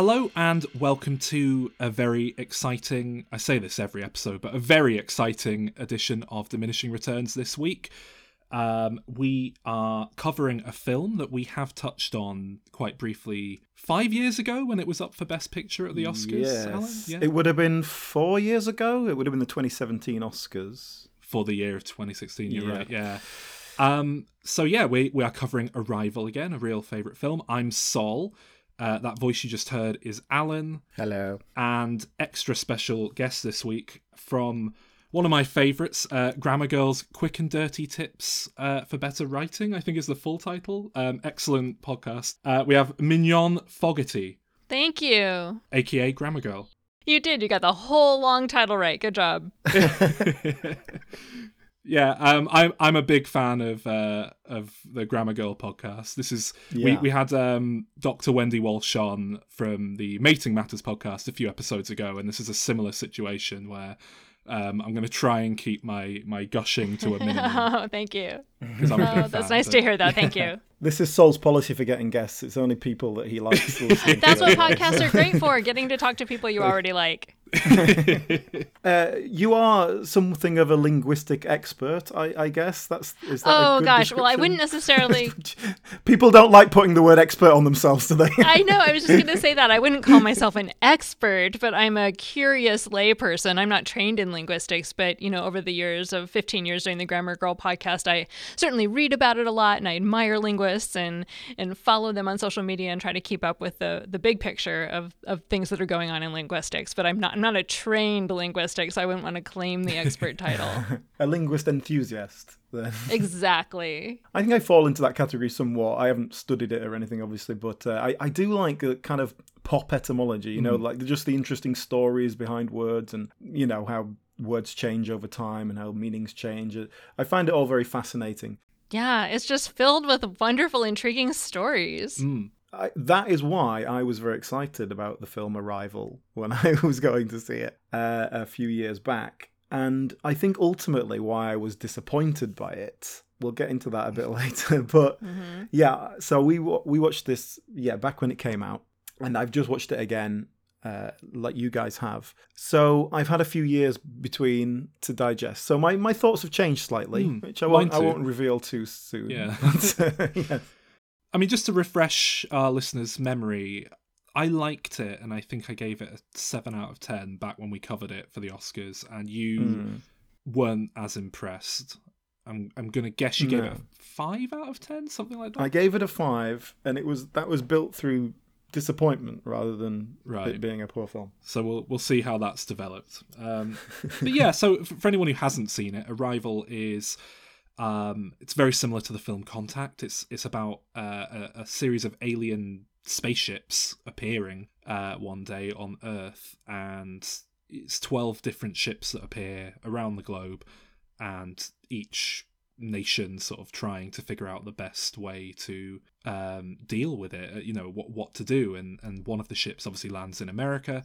[0.00, 4.96] Hello and welcome to a very exciting, I say this every episode, but a very
[4.96, 7.90] exciting edition of Diminishing Returns this week.
[8.50, 14.38] Um, we are covering a film that we have touched on quite briefly five years
[14.38, 16.46] ago when it was up for Best Picture at the Oscars.
[16.46, 17.06] Yes.
[17.06, 17.18] Yeah.
[17.20, 19.06] It would have been four years ago.
[19.06, 21.08] It would have been the 2017 Oscars.
[21.20, 22.74] For the year of 2016, you're Yeah.
[22.78, 23.18] right, yeah.
[23.78, 27.42] Um, so yeah, we, we are covering Arrival again, a real favourite film.
[27.50, 28.34] I'm Sol.
[28.80, 30.80] Uh, that voice you just heard is Alan.
[30.96, 31.38] Hello.
[31.56, 34.74] and extra special guest this week from
[35.10, 39.74] one of my favourites, uh, Grammar Girls Quick and Dirty Tips uh, for Better Writing,
[39.74, 40.90] I think is the full title.
[40.94, 42.36] Um, excellent podcast.
[42.44, 45.60] Uh, we have Mignon Fogarty, Thank you.
[45.72, 46.68] aka Grammar Girl.
[47.06, 47.42] You did.
[47.42, 49.00] You got the whole long title right.
[49.00, 49.50] Good job.
[51.84, 56.14] yeah, um, I'm I'm a big fan of uh, of the Grammar Girl podcast.
[56.14, 57.00] This is we, Yeah.
[57.00, 58.32] we had um, Dr.
[58.32, 62.48] Wendy Walsh on from the Mating Matters podcast a few episodes ago, and this is
[62.48, 63.96] a similar situation where
[64.46, 68.14] um, I'm going to try and keep my my gushing to a minimum Oh, thank
[68.14, 68.40] you.
[68.60, 70.10] because I'm a big Oh, that's fan, nice but- to hear, though.
[70.12, 70.60] Thank you.
[70.82, 72.42] This is Sol's policy for getting guests.
[72.42, 73.80] It's only people that he likes.
[73.80, 74.20] listening to.
[74.20, 77.36] That's what podcasts are great for getting to talk to people you already like.
[78.82, 82.86] Uh, you are something of a linguistic expert, I, I guess.
[82.86, 84.10] That's is that a Oh, good gosh.
[84.12, 85.32] Well, I wouldn't necessarily.
[86.06, 88.30] People don't like putting the word expert on themselves, do they?
[88.38, 88.78] I know.
[88.78, 89.70] I was just going to say that.
[89.70, 93.58] I wouldn't call myself an expert, but I'm a curious layperson.
[93.58, 96.96] I'm not trained in linguistics, but, you know, over the years of 15 years doing
[96.96, 100.69] the Grammar Girl podcast, I certainly read about it a lot and I admire linguists
[100.96, 101.26] and,
[101.58, 104.40] and follow them on social media and try to keep up with the, the big
[104.40, 106.94] picture of, of things that are going on in linguistics.
[106.94, 109.96] But I'm not, I'm not a trained linguistic, so I wouldn't want to claim the
[109.96, 110.68] expert title.
[111.18, 112.56] a linguist enthusiast.
[112.72, 114.20] Then exactly.
[114.34, 115.96] I think I fall into that category somewhat.
[115.98, 119.20] I haven't studied it or anything, obviously, but uh, I, I do like a kind
[119.20, 120.52] of pop etymology.
[120.52, 125.10] You know, like just the interesting stories behind words, and you know how words change
[125.10, 126.76] over time and how meanings change.
[127.18, 128.58] I find it all very fascinating.
[128.90, 132.18] Yeah, it's just filled with wonderful, intriguing stories.
[132.18, 132.50] Mm.
[132.72, 137.00] I, that is why I was very excited about the film Arrival when I was
[137.00, 139.50] going to see it uh, a few years back.
[139.72, 143.22] And I think ultimately why I was disappointed by it.
[143.40, 145.64] We'll get into that a bit later, but Mm-hmm.
[145.70, 146.10] yeah.
[146.20, 148.82] So we we watched this yeah back when it came out,
[149.20, 150.48] and I've just watched it again,
[150.84, 152.34] uh, like you guys have.
[152.54, 155.64] So I've had a few years between to digest.
[155.66, 158.86] So my, my thoughts have changed slightly, Mm, which I won't I won't reveal too
[158.86, 159.30] soon.
[159.30, 159.56] Yeah.
[159.98, 160.58] Uh, yeah.
[161.32, 163.86] I mean, just to refresh our listeners' memory,
[164.34, 167.58] I liked it, and I think I gave it a seven out of ten back
[167.58, 170.00] when we covered it for the Oscars, and you Mm.
[170.46, 171.98] weren't as impressed.
[172.46, 175.60] I'm I'm gonna guess you gave it a five out of ten, something like that.
[175.62, 178.32] I gave it a five, and it was that was built through
[178.72, 180.48] disappointment rather than Right.
[180.48, 181.32] it being a poor film.
[181.42, 183.22] So we'll we'll see how that's developed.
[183.38, 183.78] Um,
[184.20, 187.16] but yeah, so for anyone who hasn't seen it, Arrival is
[187.78, 190.02] um, it's very similar to the film Contact.
[190.02, 195.96] It's it's about uh, a, a series of alien spaceships appearing uh, one day on
[196.02, 197.26] Earth, and
[197.68, 200.64] it's twelve different ships that appear around the globe,
[201.18, 202.46] and each
[202.80, 207.56] nation sort of trying to figure out the best way to um, deal with it.
[207.56, 210.40] uh, You know what what to do, and and one of the ships obviously lands
[210.40, 211.04] in America,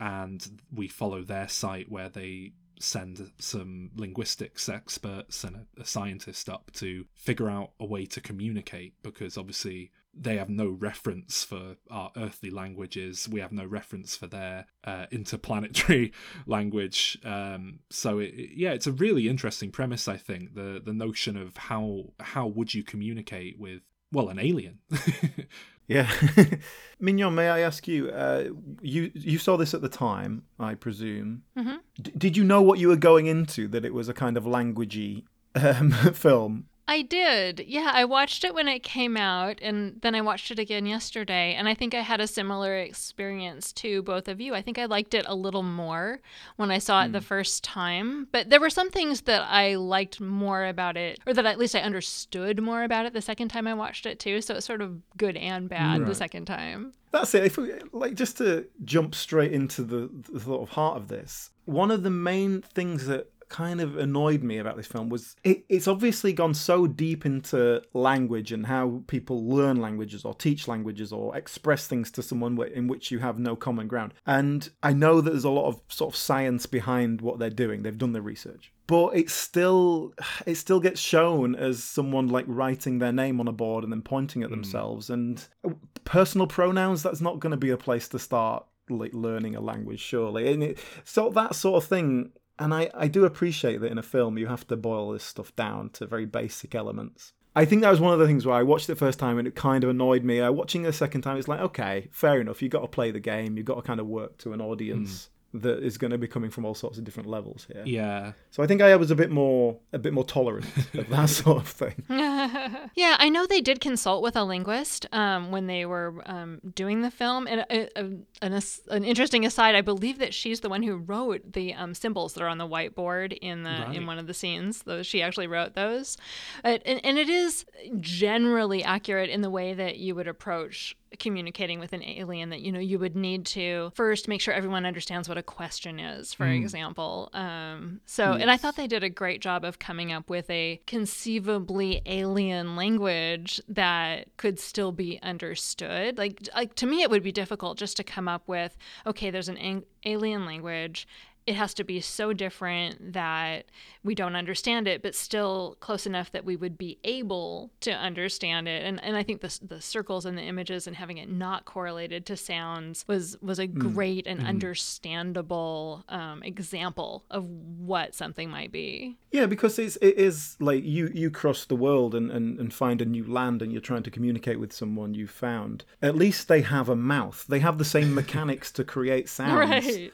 [0.00, 6.48] and we follow their site where they send some linguistics experts and a, a scientist
[6.48, 11.76] up to figure out a way to communicate because obviously they have no reference for
[11.90, 16.12] our earthly languages we have no reference for their uh, interplanetary
[16.46, 20.92] language um, so it, it- yeah it's a really interesting premise i think the the
[20.94, 23.82] notion of how how would you communicate with
[24.12, 24.78] well an alien
[25.88, 26.10] Yeah,
[26.98, 28.10] Mignon, may I ask you?
[28.10, 28.48] Uh,
[28.80, 31.44] you you saw this at the time, I presume.
[31.56, 31.78] Mhm.
[32.02, 33.68] D- did you know what you were going into?
[33.68, 36.64] That it was a kind of languagey um, film.
[36.88, 37.64] I did.
[37.66, 41.54] Yeah, I watched it when it came out and then I watched it again yesterday
[41.54, 44.54] and I think I had a similar experience to both of you.
[44.54, 46.20] I think I liked it a little more
[46.54, 47.24] when I saw it the hmm.
[47.24, 51.44] first time, but there were some things that I liked more about it or that
[51.44, 54.54] at least I understood more about it the second time I watched it too, so
[54.54, 56.92] it's sort of good and bad the second time.
[57.10, 57.44] That's it.
[57.44, 61.50] If we, like just to jump straight into the, the sort of heart of this,
[61.64, 65.64] one of the main things that kind of annoyed me about this film was it,
[65.68, 71.12] it's obviously gone so deep into language and how people learn languages or teach languages
[71.12, 74.14] or express things to someone in which you have no common ground.
[74.26, 77.82] And I know that there's a lot of sort of science behind what they're doing.
[77.82, 78.72] They've done the research.
[78.86, 80.12] But it still
[80.46, 84.02] it still gets shown as someone like writing their name on a board and then
[84.02, 84.54] pointing at hmm.
[84.54, 85.44] themselves and
[86.04, 87.02] personal pronouns.
[87.02, 90.52] That's not going to be a place to start like learning a language, surely.
[90.52, 92.32] And it, so that sort of thing.
[92.58, 95.54] And I, I do appreciate that in a film you have to boil this stuff
[95.56, 97.32] down to very basic elements.
[97.54, 99.48] I think that was one of the things where I watched it first time and
[99.48, 100.40] it kind of annoyed me.
[100.40, 102.60] I watching it a second time, it's like, okay, fair enough.
[102.60, 103.56] You've got to play the game.
[103.56, 105.35] You've got to kind of work to an audience hmm.
[105.62, 107.82] That is going to be coming from all sorts of different levels here.
[107.86, 108.32] Yeah.
[108.50, 111.58] So I think I was a bit more a bit more tolerant of that sort
[111.58, 112.02] of thing.
[112.08, 117.02] yeah, I know they did consult with a linguist um, when they were um, doing
[117.02, 117.46] the film.
[117.46, 118.02] And uh, uh,
[118.42, 118.60] an,
[118.90, 122.42] an interesting aside, I believe that she's the one who wrote the um, symbols that
[122.42, 123.94] are on the whiteboard in the Right.
[123.96, 124.82] in one of the scenes.
[124.84, 126.16] Those she actually wrote those,
[126.64, 127.64] Uh, and, and it is
[128.00, 132.72] generally accurate in the way that you would approach communicating with an alien that you
[132.72, 136.46] know you would need to first make sure everyone understands what a question is for
[136.46, 137.30] example.
[137.32, 140.80] Um, so and i thought they did a great job of coming up with a
[140.86, 146.18] conceivably alien language that could still be understood.
[146.18, 148.76] Like like to me it would be difficult just to come up with
[149.06, 151.06] okay there's an ang- alien language
[151.46, 153.66] it has to be so different that
[154.02, 158.66] we don't understand it, but still close enough that we would be able to understand
[158.66, 158.84] it.
[158.84, 162.26] And and I think the the circles and the images and having it not correlated
[162.26, 169.16] to sounds was was a great and understandable um, example of what something might be.
[169.30, 173.00] Yeah, because it's it is like you you cross the world and, and, and find
[173.00, 175.84] a new land and you're trying to communicate with someone you found.
[176.02, 177.44] At least they have a mouth.
[177.48, 179.86] They have the same mechanics to create sounds.
[179.86, 180.12] Right.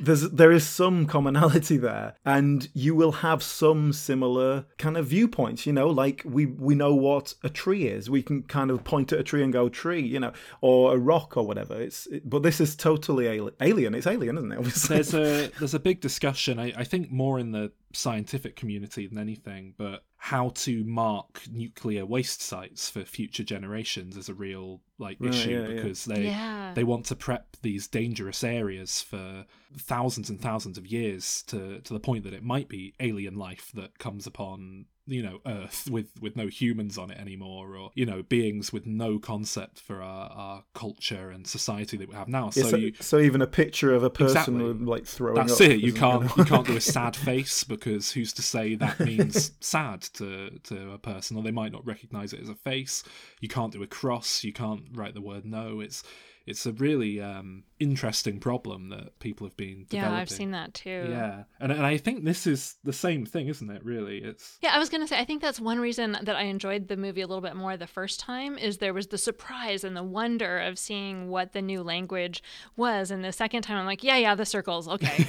[0.00, 5.66] There's there is some commonality there, and you will have some similar kind of viewpoints.
[5.66, 8.10] You know, like we we know what a tree is.
[8.10, 10.02] We can kind of point at a tree and go tree.
[10.02, 11.80] You know, or a rock or whatever.
[11.80, 13.26] It's it, but this is totally
[13.60, 13.94] alien.
[13.94, 14.58] It's alien, isn't it?
[14.58, 14.96] Obviously.
[14.96, 19.18] there's a there's a big discussion I, I think more in the scientific community than
[19.18, 25.16] anything but how to mark nuclear waste sites for future generations is a real like
[25.20, 25.74] Right, issue yeah, yeah.
[25.74, 26.72] because they Yeah.
[26.74, 29.44] they want to prep these dangerous areas for
[29.76, 33.70] thousands and thousands of years to to the point that it might be alien life
[33.74, 38.06] that comes upon you know earth with with no humans on it anymore or you
[38.06, 42.50] know beings with no concept for our, our culture and society that we have now
[42.54, 44.64] Yeah, so so, you so even a picture of a person Exactly.
[44.64, 45.80] with like throwing that's it.
[45.80, 50.02] You can't you can't do a sad face because who's to say that means sad
[50.14, 53.02] to to a person, or they might not recognize it as a face.
[53.40, 54.44] You can't do a cross.
[54.44, 55.80] You can't write the word no.
[55.80, 56.02] It's
[56.46, 60.18] it's a really um, interesting problem that people have been Yeah, developing.
[60.20, 61.06] I've seen that too.
[61.10, 63.84] Yeah, and and I think this is the same thing, isn't it?
[63.84, 66.88] Really, it's Yeah, I was gonna say I think that's one reason that I enjoyed
[66.88, 69.96] the movie a little bit more the first time is there was the surprise and
[69.96, 72.42] the wonder of seeing what the new language
[72.76, 75.24] was, and the second time I'm like, yeah, yeah, the circles, okay.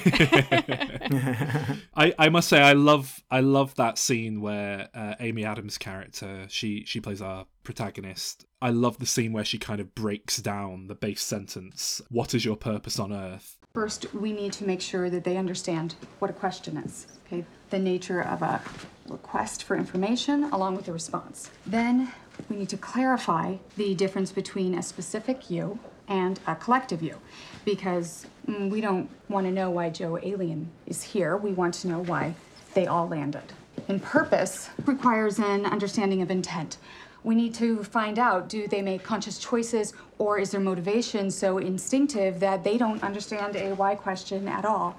[1.96, 6.46] I, I must say I love I love that scene where uh, Amy Adams' character
[6.48, 8.46] she she plays our protagonist.
[8.62, 12.00] I love the scene where she kind of breaks down the base sentence.
[12.10, 13.56] What is your purpose on Earth?
[13.74, 17.44] First, we need to make sure that they understand what a question is, okay?
[17.70, 18.62] The nature of a
[19.08, 21.50] request for information along with a response.
[21.66, 22.12] Then,
[22.48, 25.78] we need to clarify the difference between a specific you
[26.08, 27.18] and a collective you
[27.64, 31.36] because mm, we don't want to know why Joe Alien is here.
[31.36, 32.34] We want to know why
[32.74, 33.52] they all landed.
[33.88, 36.78] And purpose requires an understanding of intent.
[37.24, 41.58] We need to find out do they make conscious choices or is their motivation so
[41.58, 44.96] instinctive that they don't understand a why question at all?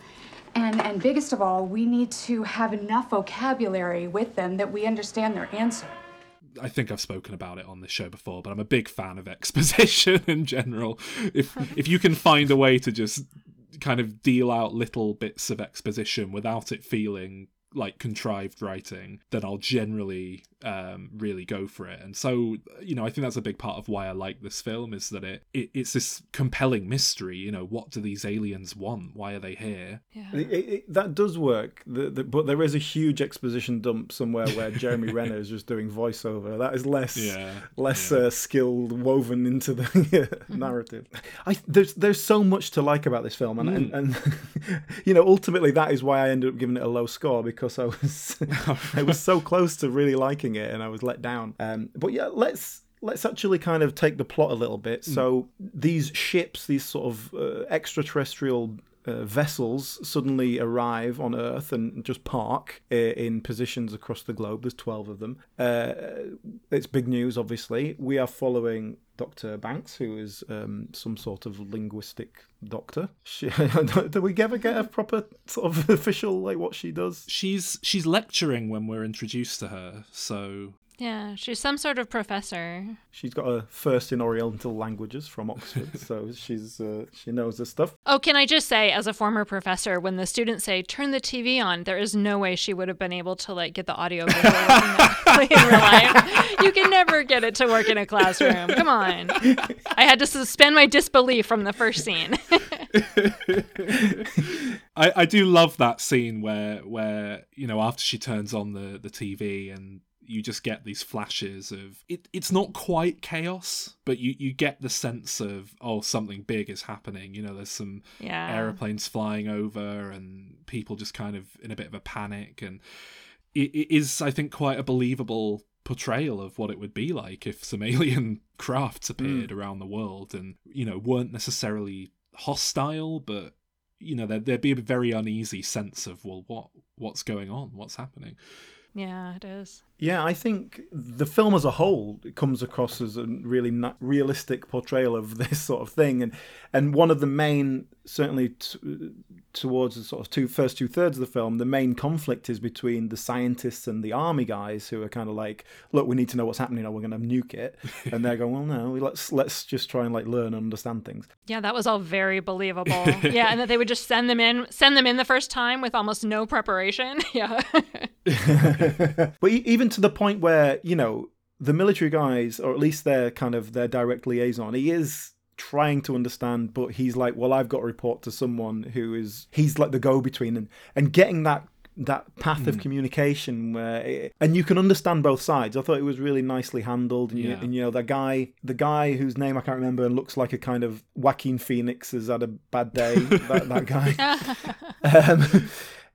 [0.55, 4.85] And, and biggest of all, we need to have enough vocabulary with them that we
[4.85, 5.87] understand their answer.
[6.61, 9.17] I think I've spoken about it on this show before, but I'm a big fan
[9.17, 10.99] of exposition in general.
[11.33, 13.25] If if you can find a way to just
[13.81, 19.43] kind of deal out little bits of exposition without it feeling like contrived writing, then
[19.43, 22.01] I'll generally um, really go for it.
[22.01, 24.61] And so, you know, I think that's a big part of why I like this
[24.61, 27.37] film is that it, it it's this compelling mystery.
[27.37, 29.15] You know, what do these aliens want?
[29.15, 30.01] Why are they here?
[30.13, 30.29] yeah.
[30.33, 34.11] It, it, it- that does work, the, the, but there is a huge exposition dump
[34.11, 36.57] somewhere where Jeremy Renner is just doing voiceover.
[36.57, 38.17] That is less Yeah, less yeah.
[38.17, 41.07] Uh, skilled woven into the narrative.
[41.45, 44.33] I there's there's so much to like about this film, and and, and
[45.05, 47.77] you know ultimately that is why I ended up giving it a low score because
[47.79, 48.37] I was
[48.93, 51.55] I was so close to really liking it, and I was let down.
[51.59, 52.81] Um, but yeah, let's.
[53.01, 55.05] Let's actually kind of take the plot a little bit.
[55.05, 62.03] So these ships, these sort of uh, extraterrestrial uh, vessels suddenly arrive on Earth and
[62.03, 64.63] just park uh, in positions across the globe.
[64.63, 65.37] There's 12 of them.
[65.59, 65.93] Uh,
[66.71, 67.95] it's big news, obviously.
[67.99, 69.57] We are following Dr.
[69.57, 73.09] Banks, who is um, some sort of linguistic doctor.
[73.23, 73.49] She,
[74.09, 77.25] do we ever get a proper sort of official, like what she does?
[77.27, 82.97] She's she's lecturing when we're introduced to her, so Yeah, she's some sort of professor.
[83.11, 87.69] She's got a first in Oriental languages from Oxford, so she's uh, she knows this
[87.69, 87.95] stuff.
[88.05, 91.19] Oh, can I just say, as a former professor, when the students say "turn the
[91.19, 93.95] TV on," there is no way she would have been able to like get the
[93.95, 94.45] audio visual
[95.41, 96.55] in real life.
[96.61, 98.69] You can never get it to work in a classroom.
[98.69, 102.37] Come on, I had to suspend my disbelief from the first scene.
[104.95, 108.97] I, I do love that scene where where you know after she turns on the
[108.97, 114.17] the TV and you just get these flashes of it it's not quite chaos but
[114.17, 118.01] you you get the sense of oh something big is happening you know there's some
[118.19, 118.49] yeah.
[118.55, 122.79] aeroplanes flying over and people just kind of in a bit of a panic and
[123.53, 127.45] it, it is i think quite a believable portrayal of what it would be like
[127.45, 129.57] if some alien crafts appeared Mm.
[129.57, 133.53] around the world and you know weren't necessarily hostile but
[133.99, 137.71] you know there'd, there'd be a very uneasy sense of well what what's going on
[137.73, 138.35] what's happening
[138.95, 139.83] Yeah, it is.
[139.99, 145.17] Yeah, I think the film as a whole comes across as a really realistic portrayal
[145.17, 146.33] of this sort of thing, and
[146.71, 148.79] and one of the main, certainly t-
[149.55, 152.59] towards the sort of two first two thirds of the film, the main conflict is
[152.59, 156.29] between the scientists and the army guys who are kind of like, look, we need
[156.29, 157.77] to know what's happening, or we're going to nuke it,
[158.11, 161.27] and they're going, well, no, let's let's just try and like learn and understand things.
[161.47, 162.91] Yeah, that was all very believable.
[163.23, 165.81] yeah, and that they would just send them in, send them in the first time
[165.81, 167.19] with almost no preparation.
[167.33, 167.61] Yeah.
[168.23, 173.03] but e- even to the point where you know the military guys, or at least
[173.03, 177.53] their kind of their direct liaison, he is trying to understand, but he's like, well,
[177.53, 181.11] I've got to report to someone who is he's like the go between, and and
[181.13, 185.77] getting that that path of communication where it, and you can understand both sides.
[185.77, 187.31] I thought it was really nicely handled.
[187.31, 190.13] And, you, and you know the guy the guy whose name i can't remember and
[190.13, 194.13] looks like a kind of joaquin phoenix has had a bad day that, that guy.
[195.29, 195.59] Um, he-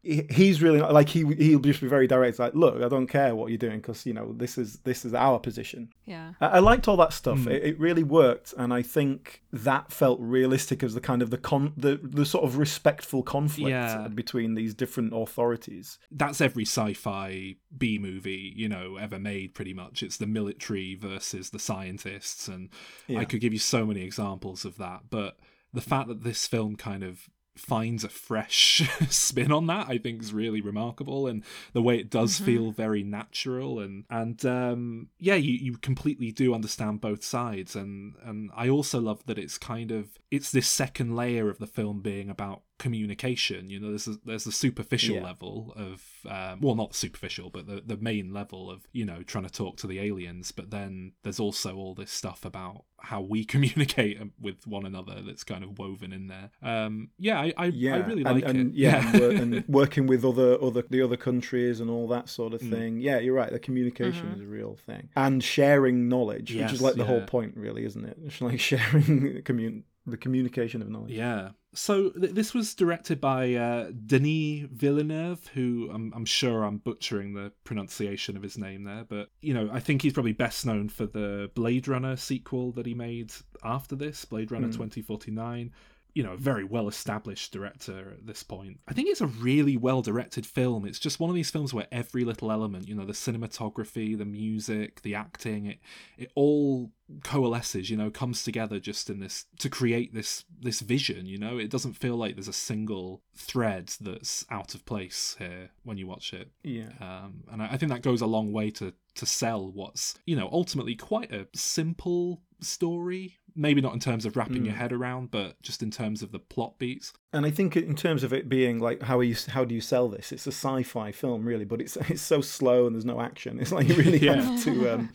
[0.02, 3.35] he's really not, like he he'll just be very direct like look i don't care
[3.35, 6.33] what you're doing because you know this is this is our position yeah.
[6.40, 7.49] I, I liked all that stuff hmm.
[7.49, 11.37] it, it really worked and i think that felt realistic as the kind of the
[11.37, 14.09] con the, the sort of respectful conflict Yeah.
[14.09, 20.02] between these different authorities that's every sci-fi B movie you know ever made pretty much
[20.02, 22.71] it's the military versus the scientists and
[23.07, 23.21] Yeah.
[23.21, 25.37] I could give you so many examples of that but
[25.73, 27.28] the fact that this film kind of
[27.60, 32.10] finds a fresh spin on that I think is really remarkable and the way it
[32.10, 37.76] does feel very natural and and um yeah you you completely do understand both sides
[37.76, 41.66] and and I also love that it's kind of it's this second layer of the
[41.66, 45.22] film being about communication you know there's a, there's the superficial Yeah.
[45.22, 49.44] level of um, well not superficial but the the main level of you know trying
[49.44, 53.44] to talk to the aliens but then there's also all this stuff about how we
[53.54, 56.50] communicate with one another that's kind of woven in there.
[56.62, 58.75] Um yeah i i, yeah I really like and, it.
[58.75, 62.52] yeah, And, wor- and working with other other the other countries and all that sort
[62.52, 62.54] Mm.
[62.56, 63.00] of thing.
[63.00, 65.08] Yeah you're right the communication is a real thing.
[65.16, 68.16] And sharing knowledge which is like the whole point really isn't it?
[68.26, 71.12] It's like sharing commun- the communication of knowledge.
[71.12, 71.50] Yeah.
[71.72, 77.34] So th- this was directed by uh, Denis Villeneuve, who I'm, I'm sure I'm butchering
[77.34, 80.88] the pronunciation of his name there, but you know I think he's probably best known
[80.88, 85.70] for the Blade Runner sequel that he made after this, Blade Runner 2049.
[86.14, 88.80] You know, a very well established director at this point.
[88.88, 90.84] I think it's a really well directed film.
[90.86, 94.24] It's just one of these films where every little element, you know, the cinematography, the
[94.24, 95.78] music, the acting, it
[96.18, 96.92] it all
[97.24, 101.58] coalesces you know comes together just in this to create this this vision you know
[101.58, 106.06] it doesn't feel like there's a single thread that's out of place here when you
[106.06, 109.26] watch it yeah um, and I, I think that goes a long way to to
[109.26, 114.64] sell what's you know ultimately quite a simple story maybe not in terms of wrapping
[114.64, 117.95] your head around but just in terms of the plot beats And I think in
[117.95, 120.33] terms of it being like how are you how do you sell this?
[120.33, 123.61] It's a sci-fi film really, but it's it's so slow and there's no action.
[123.61, 124.42] It's like you really Yeah.
[124.42, 125.11] have to um,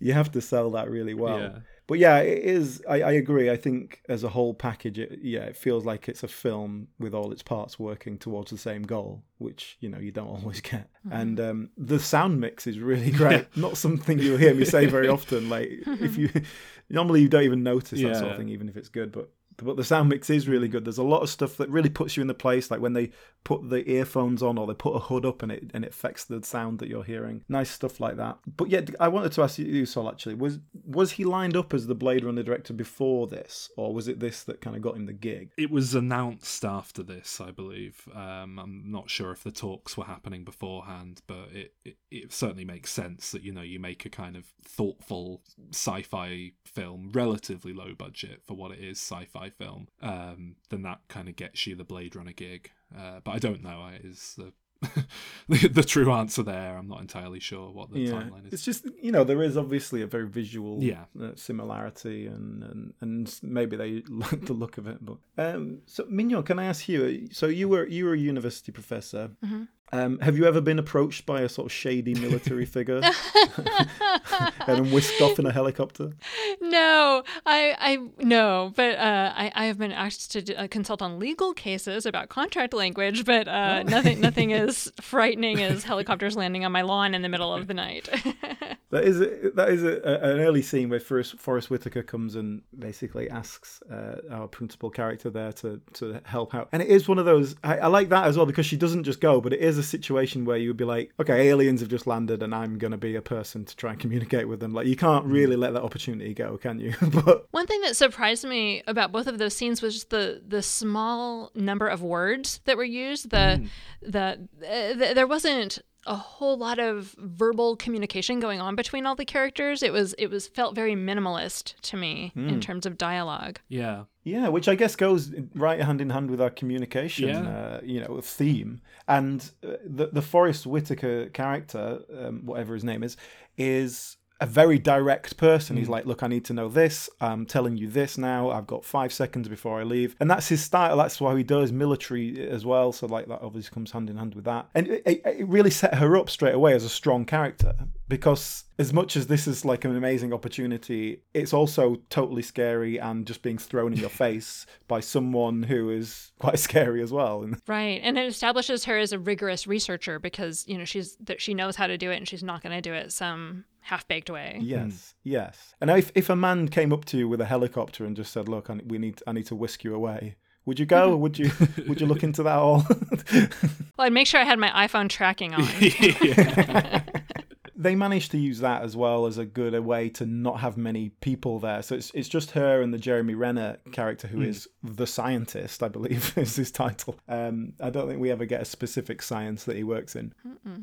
[0.00, 1.38] you have to sell that really well.
[1.40, 1.58] Yeah.
[1.86, 2.82] But yeah, it is.
[2.88, 3.50] I, I agree.
[3.50, 7.14] I think as a whole package, it, yeah, it feels like it's a film with
[7.14, 10.88] all its parts working towards the same goal, which you know you don't always get.
[11.10, 13.54] And um, the sound mix is really great.
[13.56, 15.50] Not something you'll hear me say very often.
[15.50, 16.30] Like if you
[16.88, 19.12] normally you don't even notice that sort of thing, even if it's good.
[19.12, 20.84] But but the sound mix is really good.
[20.84, 23.10] There's a lot of stuff that really puts you in the place, like when they
[23.44, 26.24] put the earphones on or they put a hood up and it and it affects
[26.24, 27.44] the sound that you're hearing.
[27.48, 28.38] Nice stuff like that.
[28.56, 31.86] But yeah, I wanted to ask you, Sol, actually, was was he lined up as
[31.86, 35.06] the Blade Runner director before this, or was it this that kind of got him
[35.06, 35.50] the gig?
[35.56, 40.04] it was announced after this i believe um, i'm not sure if the talks were
[40.04, 44.10] happening beforehand but it, it, it certainly makes sense that you know you make a
[44.10, 45.42] kind of thoughtful
[45.72, 51.28] sci-fi film relatively low budget for what it is sci-fi film um, then that kind
[51.28, 54.52] of gets you the blade runner gig uh, but i don't know it is the
[55.48, 56.76] the, the true answer there.
[56.76, 58.52] I'm not entirely sure what the yeah, timeline is.
[58.52, 61.04] it's just you know there is obviously a very visual Yeah.
[61.18, 64.98] uh, similarity, and, and and maybe they like the look of it.
[65.02, 67.28] But um, so Mignon, can I ask you?
[67.32, 69.30] So you were you were a university professor.
[69.94, 73.00] Um, have you ever been approached by a sort of shady military figure
[74.66, 76.10] and whisked off in a helicopter?
[76.60, 81.20] No, I, I no, but uh, I, I have been asked to uh, consult on
[81.20, 86.72] legal cases about contract language, but uh, nothing, nothing as frightening as helicopters landing on
[86.72, 88.08] my lawn in the middle of the night.
[88.90, 92.36] That is a, that is a, a- an early scene where Forest, Forest Whitaker comes
[92.36, 97.08] and basically asks uh, our principal character there to, to help out, and it is
[97.08, 97.56] one of those.
[97.64, 99.82] I, I like that as well because she doesn't just go, but it is a
[99.88, 103.16] situation where you would be like, okay, aliens have just landed, and I'm gonna be
[103.16, 104.72] a person to try and communicate with them.
[104.72, 106.94] Like you can't really let that opportunity go, can you?
[107.24, 110.62] but One thing that surprised me about both of those scenes was just the the
[110.62, 113.30] small number of words that were used.
[113.30, 113.68] The
[114.02, 119.14] the uh, th- there wasn't a whole lot of verbal communication going on between all
[119.16, 119.82] the characters.
[119.82, 123.60] It was it was felt very minimalist to me in terms of dialogue.
[123.68, 124.04] yeah.
[124.26, 127.40] Yeah, which I guess goes right hand in hand with our communication, Yeah.
[127.46, 128.80] uh, you know, theme.
[129.06, 133.18] And uh, the the Forest Whitaker character, um, whatever his name is,
[133.58, 135.76] is a very direct person.
[135.76, 135.92] He's hmm.
[135.92, 137.08] like, "Look, I need to know this.
[137.20, 138.50] I'm telling you this now.
[138.50, 140.96] I've got five seconds before I leave." And that's his style.
[140.96, 142.92] That's why he does military as well.
[142.92, 144.68] So like that obviously comes hand in hand with that.
[144.74, 147.74] And it, it it really set her up straight away as a strong character
[148.08, 153.26] because as much as this is like an amazing opportunity, it's also totally scary and
[153.26, 157.48] just being thrown in your face by someone who is quite scary as well.
[157.66, 161.54] Right, and it establishes her as a rigorous researcher because you know she's that she
[161.54, 164.30] knows how to do it and she's not going to do it some half baked
[164.30, 164.56] way.
[164.58, 164.64] Hmm.
[164.64, 165.74] yes, yes.
[165.80, 168.48] And if if a man came up to you with a helicopter and just said,
[168.48, 170.36] "Look, I, we need I need to whisk you away,"
[170.66, 171.12] would you go?
[171.12, 171.50] or would you
[171.88, 172.86] would you look into that all?
[173.96, 175.62] Well, I'd make sure I had my iPhone tracking on.
[177.84, 181.10] they managed to use that as well as a good way to not have many
[181.20, 181.82] people there.
[181.82, 185.88] So it's it's just her and the Jeremy Renner character who is the scientist, I
[185.88, 187.16] believe is his title.
[187.28, 190.34] Um, I don't think we ever get a specific science that he works in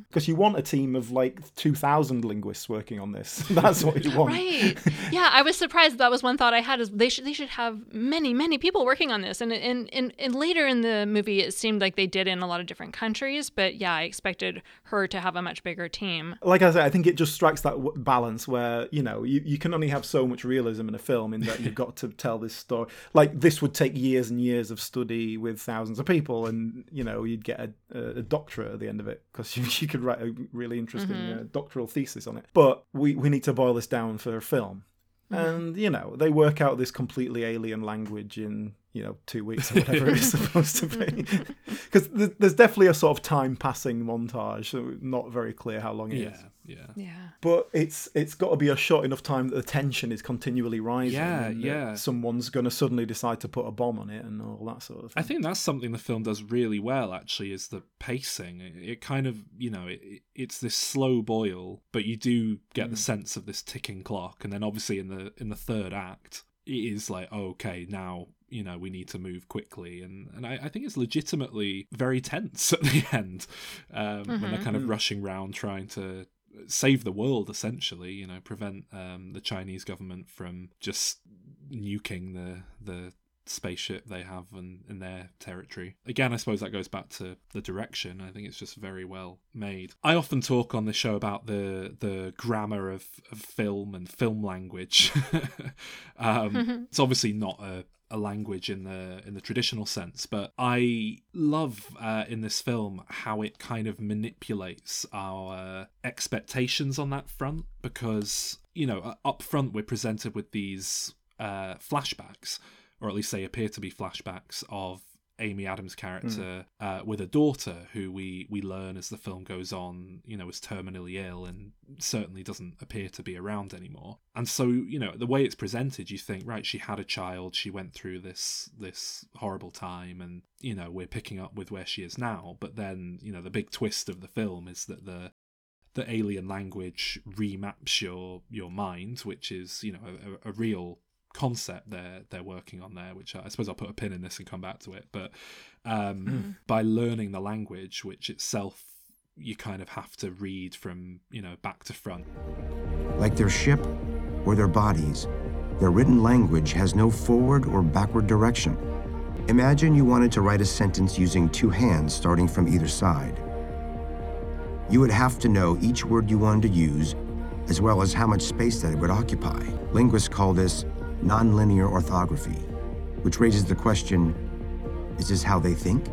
[0.08, 3.44] because you want a team of like two thousand linguists working on this.
[3.50, 4.34] That's what you want.
[4.34, 4.78] Right.
[5.12, 5.98] Yeah, I was surprised.
[5.98, 8.86] That was one thought I had is they should they should have many many people
[8.86, 9.42] working on this.
[9.42, 12.48] And and, and and later in the movie, it seemed like they did in a
[12.48, 13.50] lot of different countries.
[13.50, 16.36] But yeah, I expected her to have a much bigger team.
[16.44, 19.42] Like I said, I think it just strikes that w- balance where you know you,
[19.44, 22.10] you can only have so much realism in a film in that you've got to
[22.10, 22.90] tell this story.
[23.14, 27.04] Like this would take years and years of study with thousands of people, and you
[27.04, 30.04] know you'd get a, a doctorate at the end of it because you, you could
[30.04, 32.46] write a really interesting uh, doctoral thesis on it.
[32.54, 34.84] But we we need to boil this down for a film.
[35.30, 39.72] And you know they work out this completely alien language in you know two weeks
[39.72, 41.26] or whatever it's supposed to be,
[41.86, 46.12] because there's definitely a sort of time passing montage, so not very clear how long
[46.12, 46.76] it is Yeah.
[46.96, 47.06] Yeah.
[47.06, 47.12] Yeah.
[47.42, 50.80] but it's it's got to be a short enough time that the tension is continually
[50.80, 51.14] rising.
[51.14, 51.96] Yeah, and yeah.
[51.96, 55.04] Someone's going to suddenly decide to put a bomb on it and all that sort
[55.04, 57.14] of I think that's something the film does really well.
[57.14, 58.62] Actually, is the pacing.
[58.62, 62.60] It, it kind of, you know, it, it- it's this slow boil, but you do
[62.74, 63.00] get the mm.
[63.00, 64.44] sense of this ticking clock.
[64.44, 68.28] And then, obviously, in the in the third act, it is like, oh, okay, now
[68.52, 72.22] you know we need to move quickly, and and I, I think it's legitimately very
[72.22, 73.48] tense at the end
[73.94, 74.64] um, when they're mm-hmm.
[74.64, 74.90] kind of mm.
[74.90, 76.28] rushing around trying to
[76.68, 81.20] save the world essentially you know prevent um, the chinese government from just
[81.72, 83.14] nuking the the
[83.46, 85.96] spaceship they have in, in their territory.
[86.06, 88.22] Again, I suppose that goes back to the direction.
[88.22, 89.94] I think it's just very well made.
[90.04, 94.44] I often talk on the show about the the grammar of, of film and film
[94.44, 95.12] language.
[96.18, 101.18] um, it's obviously not a a language in the in the traditional sense but i
[101.34, 107.66] love uh, in this film how it kind of manipulates our expectations on that front
[107.82, 112.60] because you know up front we're presented with these uh, flashbacks
[113.00, 115.02] or at least they appear to be flashbacks of
[115.40, 119.74] Amy Adams' character uh, with a daughter who we we learn as the film goes
[119.74, 124.20] on, you know, is terminally ill and certainly doesn't appear to be around anymore.
[124.36, 127.56] And so, you know, the way it's presented, you think, right, she had a child,
[127.56, 131.86] she went through this this horrible time, and you know, we're picking up with where
[131.86, 132.58] she is now.
[132.60, 135.32] But then, you know, the big twist of the film is that the
[135.94, 140.00] the alien language remaps your your mind, which is you know
[140.46, 141.00] a, a real
[141.34, 143.14] concept they're they're working on there.
[143.14, 145.08] Which I, I suppose I'll put a pin in this and come back to it.
[145.12, 145.32] But
[145.86, 148.84] um, by learning the language, which itself
[149.38, 152.26] you kind of have to read from you know back to front.
[153.18, 153.86] Like their ship
[154.46, 155.28] or their bodies,
[155.80, 158.78] their written language has no forward or backward direction.
[159.48, 163.42] Imagine you wanted to write a sentence using two hands starting from either side.
[164.90, 167.16] You would have to know each word you wanted to use,
[167.68, 169.60] as well as how much space that it would occupy.
[169.94, 170.86] Linguists call this
[171.24, 172.60] nonlinear orthography,
[173.24, 174.36] which raises the question
[175.18, 176.06] is this how they think?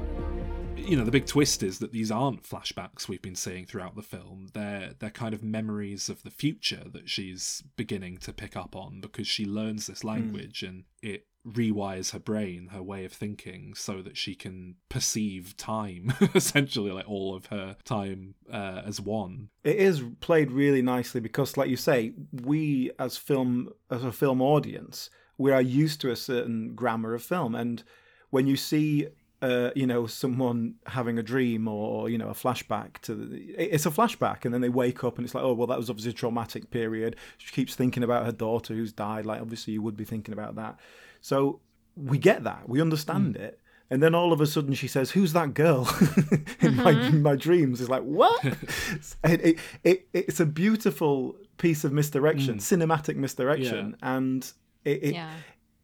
[0.88, 4.02] You know the big twist is that these aren't flashbacks we've been seeing throughout the
[4.02, 4.48] film.
[4.54, 9.00] They're they're kind of memories of the future that she's beginning to pick up on
[9.00, 10.68] because she learns this language mm.
[10.68, 16.12] and it rewires her brain her way of thinking so that she can perceive time
[16.34, 19.50] essentially like all of her time uh, as one.
[19.64, 24.40] It is played really nicely because like you say we as film as a film
[24.40, 27.54] audience we are used to a certain grammar of film.
[27.54, 27.82] And
[28.30, 29.06] when you see
[29.40, 33.86] uh, you know, someone having a dream or you know a flashback to the, it's
[33.86, 36.10] a flashback, and then they wake up and it's like, oh well, that was obviously
[36.10, 37.16] a traumatic period.
[37.38, 39.26] She keeps thinking about her daughter who's died.
[39.26, 40.78] Like obviously you would be thinking about that.
[41.20, 41.60] So
[41.96, 43.40] we get that, we understand mm.
[43.40, 45.82] it, and then all of a sudden she says, "Who's that girl?"
[46.60, 46.82] in mm-hmm.
[46.82, 47.80] my my dreams.
[47.80, 48.44] It's like what?
[49.24, 52.60] it, it, it, it's a beautiful piece of misdirection, mm.
[52.60, 54.16] cinematic misdirection, yeah.
[54.16, 54.52] and
[54.84, 55.30] it, it yeah.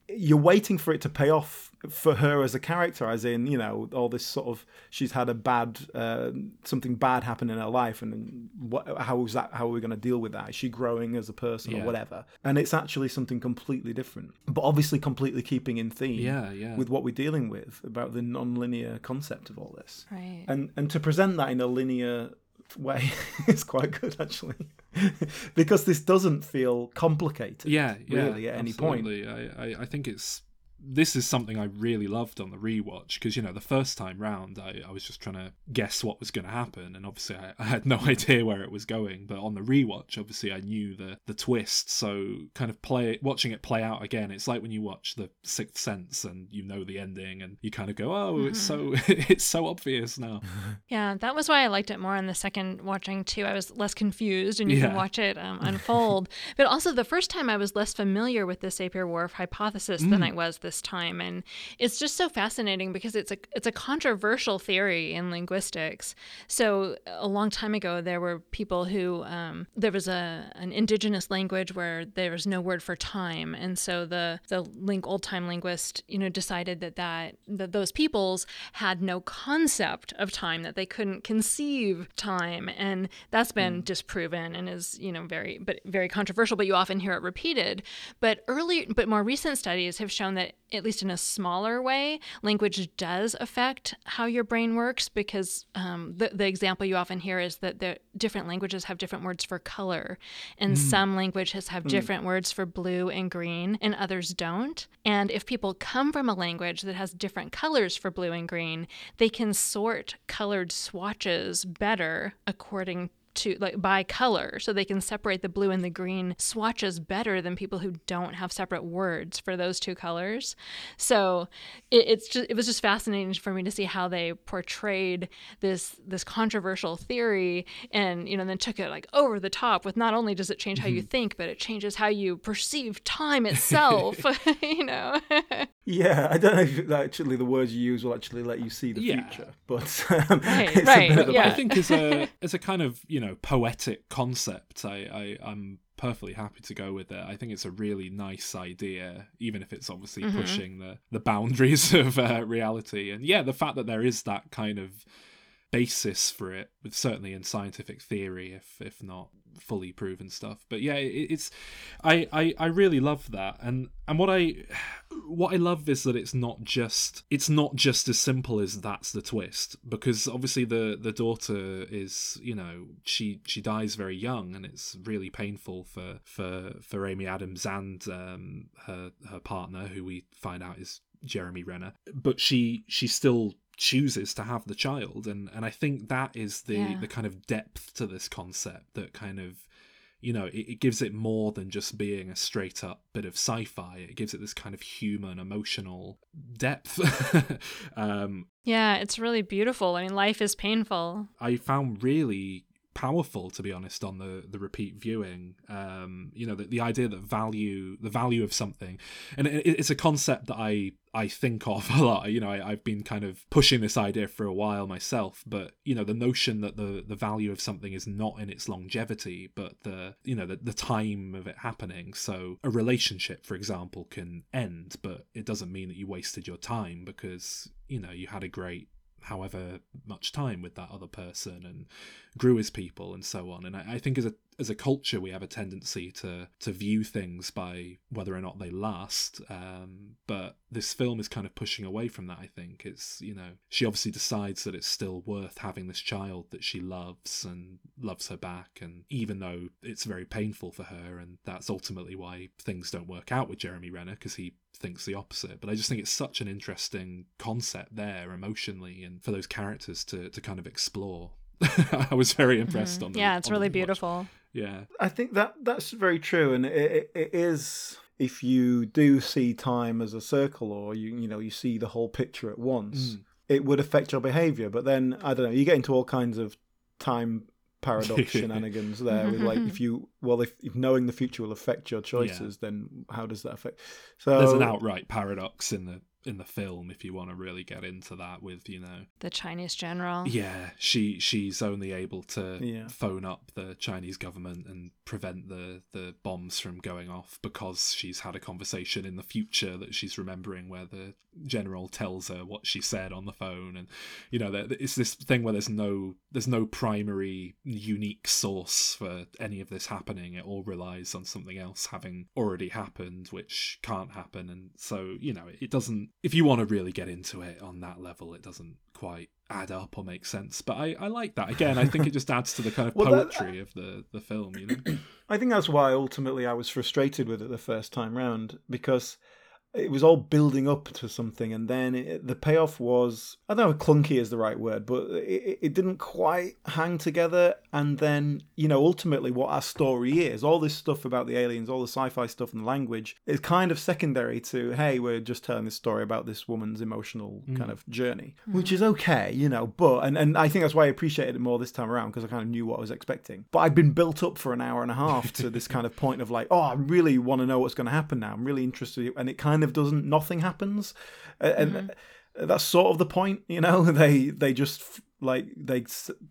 [0.08, 3.58] You're waiting for it to pay off for her as a character, as in you
[3.58, 6.30] know all this sort of she's had a bad uh,
[6.64, 9.50] something bad happen in her life, and what how is that?
[9.52, 10.50] How are we going to deal with that?
[10.50, 11.82] Is she growing as a person yeah.
[11.82, 12.24] or whatever?
[12.42, 16.20] And it's actually something completely different, but obviously completely keeping in theme.
[16.20, 16.76] Yeah, yeah.
[16.76, 20.44] With what we're dealing with about the non-linear concept of all this, right?
[20.48, 22.30] And and to present that in a linear
[22.78, 23.12] way
[23.46, 24.56] is quite good actually
[25.54, 29.06] because this doesn't feel complicated yeah, yeah really at any point.
[29.06, 30.42] I, I i think it's
[30.86, 34.18] this is something I really loved on the rewatch because you know the first time
[34.18, 37.36] round I, I was just trying to guess what was going to happen and obviously
[37.36, 40.60] I, I, had no idea where it was going but on the rewatch obviously I
[40.60, 44.62] knew the the twist so kind of play watching it play out again it's like
[44.62, 47.96] when you watch the Sixth Sense and you know the ending and you kind of
[47.96, 48.48] go oh mm-hmm.
[48.48, 50.40] it's so it's so obvious now
[50.88, 53.70] yeah that was why I liked it more on the second watching too I was
[53.76, 54.88] less confused and you yeah.
[54.88, 58.60] can watch it um, unfold but also the first time I was less familiar with
[58.60, 60.10] the Sapir-Whorf hypothesis mm.
[60.10, 61.20] than I was this time.
[61.20, 61.42] And
[61.78, 66.14] it's just so fascinating because it's a it's a controversial theory in linguistics.
[66.48, 71.30] So a long time ago there were people who um, there was a an indigenous
[71.30, 73.54] language where there was no word for time.
[73.54, 77.92] And so the the link old time linguist you know decided that that that those
[77.92, 82.68] peoples had no concept of time that they couldn't conceive time.
[82.76, 83.84] And that's been mm.
[83.84, 87.82] disproven and is you know very but very controversial but you often hear it repeated.
[88.20, 92.20] But early but more recent studies have shown that at least in a smaller way,
[92.42, 97.38] language does affect how your brain works because um, the, the example you often hear
[97.38, 100.18] is that the different languages have different words for color,
[100.58, 100.78] and mm.
[100.78, 101.90] some languages have mm.
[101.90, 104.86] different words for blue and green, and others don't.
[105.04, 108.86] And if people come from a language that has different colors for blue and green,
[109.18, 115.42] they can sort colored swatches better according to like by color so they can separate
[115.42, 119.56] the blue and the green swatches better than people who don't have separate words for
[119.56, 120.54] those two colors
[120.96, 121.48] so
[121.90, 125.28] it, it's just it was just fascinating for me to see how they portrayed
[125.60, 129.96] this this controversial theory and you know then took it like over the top with
[129.96, 131.08] not only does it change how you mm-hmm.
[131.08, 134.18] think but it changes how you perceive time itself
[134.62, 135.20] you know
[135.84, 138.92] yeah i don't know if actually the words you use will actually let you see
[138.92, 139.28] the yeah.
[139.28, 141.46] future but um, right, right, yeah.
[141.46, 144.84] i think as a as a kind of you know know poetic concept.
[144.84, 147.24] I, I I'm perfectly happy to go with it.
[147.24, 150.40] I think it's a really nice idea, even if it's obviously mm-hmm.
[150.40, 153.10] pushing the the boundaries of uh, reality.
[153.10, 155.04] And yeah, the fact that there is that kind of
[155.74, 160.64] basis for it, with certainly in scientific theory, if if not fully proven stuff.
[160.68, 161.50] But yeah, it, it's
[162.02, 164.54] I, I I really love that, and and what I
[165.26, 169.10] what I love is that it's not just it's not just as simple as that's
[169.10, 174.54] the twist because obviously the the daughter is you know she she dies very young
[174.54, 180.04] and it's really painful for for for Amy Adams and um, her her partner who
[180.04, 185.26] we find out is Jeremy Renner but she she still chooses to have the child
[185.26, 187.00] and and I think that is the yeah.
[187.00, 189.66] the kind of depth to this concept that kind of
[190.20, 193.34] you know it, it, gives it more than just being a straight up bit of
[193.34, 194.06] sci-fi.
[194.08, 196.18] It gives it this kind of human emotional
[196.56, 196.98] depth.
[197.96, 199.96] Um yeah it's really beautiful.
[199.96, 201.28] I mean life is painful.
[201.40, 205.54] I found really powerful to be honest on the the repeat viewing.
[205.68, 208.98] Um you know the, the idea that value the value of something
[209.36, 212.30] and it, it's a concept that i i think of a lot.
[212.30, 215.72] You know I, i've been kind of pushing this idea for a while myself but
[215.84, 219.50] you know the notion that the the value of something is not in its longevity
[219.54, 222.14] but the you know the, the time of it happening.
[222.14, 226.56] So a relationship for example can end but it doesn't mean that you wasted your
[226.56, 228.88] time because you know you had a great
[229.24, 231.86] however much time with that other person and
[232.36, 233.64] grew as people and so on.
[233.64, 236.72] And I, I think as a as a culture we have a tendency to to
[236.72, 239.40] view things by whether or not they last.
[239.48, 242.38] Um, but this film is kind of pushing away from that.
[242.38, 246.46] I think it's you know she obviously decides that it's still worth having this child
[246.50, 251.18] that she loves and loves her back, and even though it's very painful for her,
[251.18, 255.14] and that's ultimately why things don't work out with Jeremy Renner because he thinks the
[255.14, 255.60] opposite.
[255.60, 260.04] But I just think it's such an interesting concept there emotionally and for those characters
[260.06, 261.30] to to kind of explore.
[262.10, 263.06] I was very impressed mm-hmm.
[263.06, 264.26] on the, Yeah, it's really the beautiful.
[264.52, 264.82] Yeah.
[265.00, 269.54] I think that that's very true and it, it, it is if you do see
[269.54, 273.14] time as a circle or you you know you see the whole picture at once,
[273.14, 273.20] mm.
[273.48, 276.38] it would affect your behavior, but then I don't know, you get into all kinds
[276.38, 276.56] of
[276.98, 277.44] time
[277.84, 279.68] paradox shenanigans there with like mm-hmm.
[279.68, 282.68] if you well if, if knowing the future will affect your choices yeah.
[282.68, 283.78] then how does that affect
[284.18, 287.64] so there's an outright paradox in the in the film if you want to really
[287.64, 289.06] get into that with you know.
[289.20, 290.26] The chinese general.
[290.26, 292.88] Yeah she she's only able to yeah.
[292.88, 298.20] phone up the chinese government and prevent the the bombs from going off because she's
[298.20, 301.14] had a conversation in the future that she's remembering where the
[301.46, 303.88] general tells her what she said on the phone and
[304.30, 309.60] you know it's this thing where there's no there's no primary unique source for any
[309.60, 310.34] of this happening.
[310.34, 314.50] It all relies on something else having already happened which can't happen.
[314.50, 317.80] And so you know it doesn't if you want to really get into it on
[317.80, 321.50] that level it doesn't quite add up or make sense but i i like that.
[321.50, 323.74] Again i think it just adds to the kind of well, uh, poetry that, of
[323.74, 324.96] the the film you know?
[325.28, 329.18] I think that's why ultimately i was frustrated with it the first time round because
[329.74, 333.66] it was all building up to something, and then it, the payoff was I don't
[333.66, 337.56] know if clunky is the right word, but it, it didn't quite hang together.
[337.72, 341.68] And then you know ultimately what our story is, all this stuff about the aliens,
[341.68, 345.44] all the sci-fi stuff and the language is kind of secondary to hey, we're just
[345.44, 347.56] telling this story about this woman's emotional mm.
[347.56, 348.54] kind of journey, mm.
[348.54, 349.66] which is okay, you know.
[349.66, 352.24] But and and I think that's why I appreciated it more this time around because
[352.24, 353.44] I kind of knew what I was expecting.
[353.50, 355.96] But I'd been built up for an hour and a half to this kind of
[355.96, 358.32] point of like, oh, I really want to know what's going to happen now.
[358.32, 360.94] I'm really interested, and it kind of doesn't nothing happens.
[361.40, 362.46] And mm-hmm.
[362.46, 363.84] that's sort of the point you know?
[363.92, 365.84] They they just like they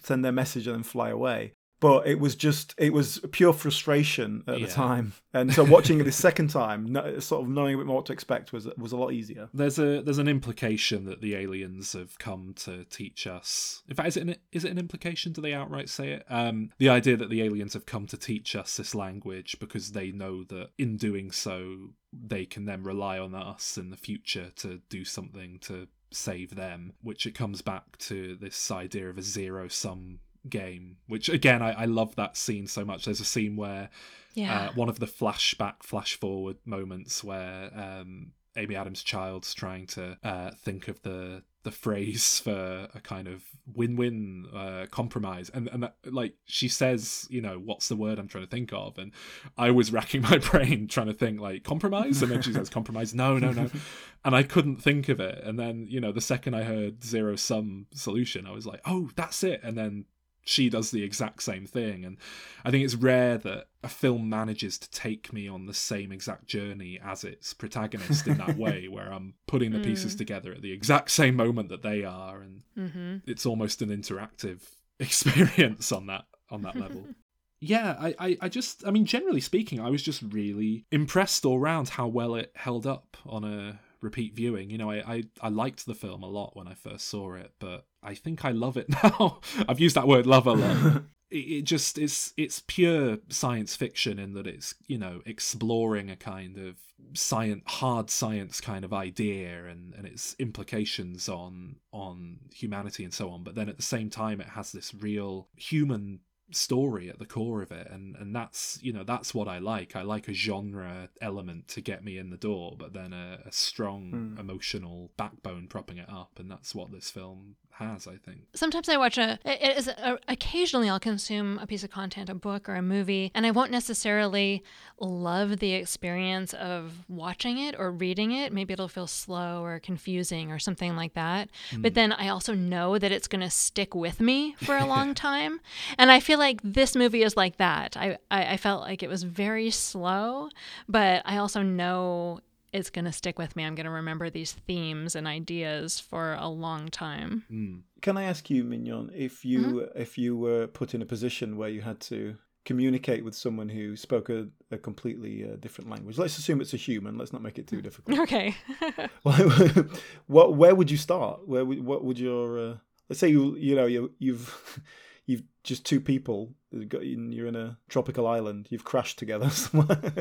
[0.04, 4.42] send their message and then fly away but it was just it was pure frustration
[4.48, 4.66] at yeah.
[4.66, 5.14] the time.
[5.36, 8.14] And so watching it the second time sort of knowing a bit more what to
[8.14, 9.50] expect was was a lot easier.
[9.52, 13.82] There's a there's an implication that the aliens have come to teach us.
[13.90, 15.34] In fact is it an, is it an implication?
[15.34, 16.26] Do they outright say it?
[16.30, 20.12] Um the idea that the aliens have come to teach us this language because they
[20.12, 24.82] know that in doing so they can then rely on us in the future to
[24.88, 29.68] do something to save them which it comes back to this idea of a zero
[29.68, 33.06] sum game, which again, I, I love that scene so much.
[33.06, 33.90] There's a scene where
[34.34, 34.70] yeah.
[34.70, 40.18] uh, one of the flashback, flash forward moments where um, Amy Adams' child's trying to
[40.24, 43.42] uh, think of the the phrase for a kind of
[43.74, 45.50] win-win uh, compromise.
[45.54, 48.74] And and that, like she says you know what's the word i'm trying to think
[48.74, 48.98] of?
[48.98, 49.12] And
[49.58, 52.22] i was racking my brain trying to think like compromise?
[52.22, 53.14] And then she says compromise.
[53.14, 53.70] No no no.
[54.26, 55.44] And i couldn't think of it.
[55.44, 59.10] And then you know the second i heard zero sum solution i was like oh
[59.16, 59.62] that's it.
[59.64, 60.06] And then
[60.44, 62.18] she does the exact same thing and
[62.64, 66.48] i think it's rare that a film manages to take me on the same exact
[66.48, 70.18] journey as its protagonist in that way where i'm putting the pieces mm.
[70.18, 73.18] together at the exact same moment that they are and mm-hmm.
[73.26, 74.60] it's almost an interactive
[75.00, 77.06] experience on that on that level
[77.60, 81.60] yeah I, I, I just i mean generally speaking i was just really impressed all
[81.60, 84.70] round how well it held up on a repeat viewing.
[84.70, 87.54] You know, I, I, I liked the film a lot when I first saw it,
[87.60, 89.40] but I think I love it now.
[89.68, 91.04] I've used that word love a lot.
[91.34, 96.16] it, it just is it's pure science fiction in that it's you know exploring a
[96.16, 96.76] kind of
[97.16, 103.30] science hard science kind of idea and and its implications on on humanity and so
[103.30, 106.20] on but then at the same time it has this real human
[106.52, 109.96] story at the core of it and and that's you know that's what i like
[109.96, 113.52] i like a genre element to get me in the door but then a, a
[113.52, 114.40] strong mm.
[114.40, 118.42] emotional backbone propping it up and that's what this film has, I think.
[118.54, 122.36] Sometimes I watch a, it is a, occasionally I'll consume a piece of content, a
[122.36, 124.64] book or a movie, and I won't necessarily
[125.00, 128.54] love the experience of watching it or reading it.
[128.54, 131.50] Maybe it'll feel slow or confusing or something like that.
[131.72, 131.82] Mm.
[131.82, 135.14] But then I also know that it's going to stick with me for a long
[135.14, 135.60] time.
[135.98, 137.98] And I feel like this movie is like that.
[137.98, 140.50] I, I, I felt like it was very slow,
[140.88, 142.40] but I also know
[142.74, 143.64] it's going to stick with me.
[143.64, 147.46] I'm going to remember these themes and ideas for a long time.
[147.52, 147.82] Mm.
[148.02, 150.02] Can I ask you, Mignon, if you mm-hmm.
[150.02, 153.96] if you were put in a position where you had to communicate with someone who
[153.96, 156.18] spoke a, a completely uh, different language?
[156.18, 157.18] Let's assume it's a human.
[157.18, 158.18] Let's not make it too difficult.
[158.24, 158.56] Okay.
[160.28, 160.56] what?
[160.56, 161.48] Where would you start?
[161.48, 161.64] Where?
[161.64, 162.60] Would, what would your?
[162.60, 162.76] Uh,
[163.10, 164.82] let's say you you know you you've
[165.26, 166.54] you've just two people.
[166.72, 168.68] You're in a tropical island.
[168.70, 170.14] You've crashed together somewhere.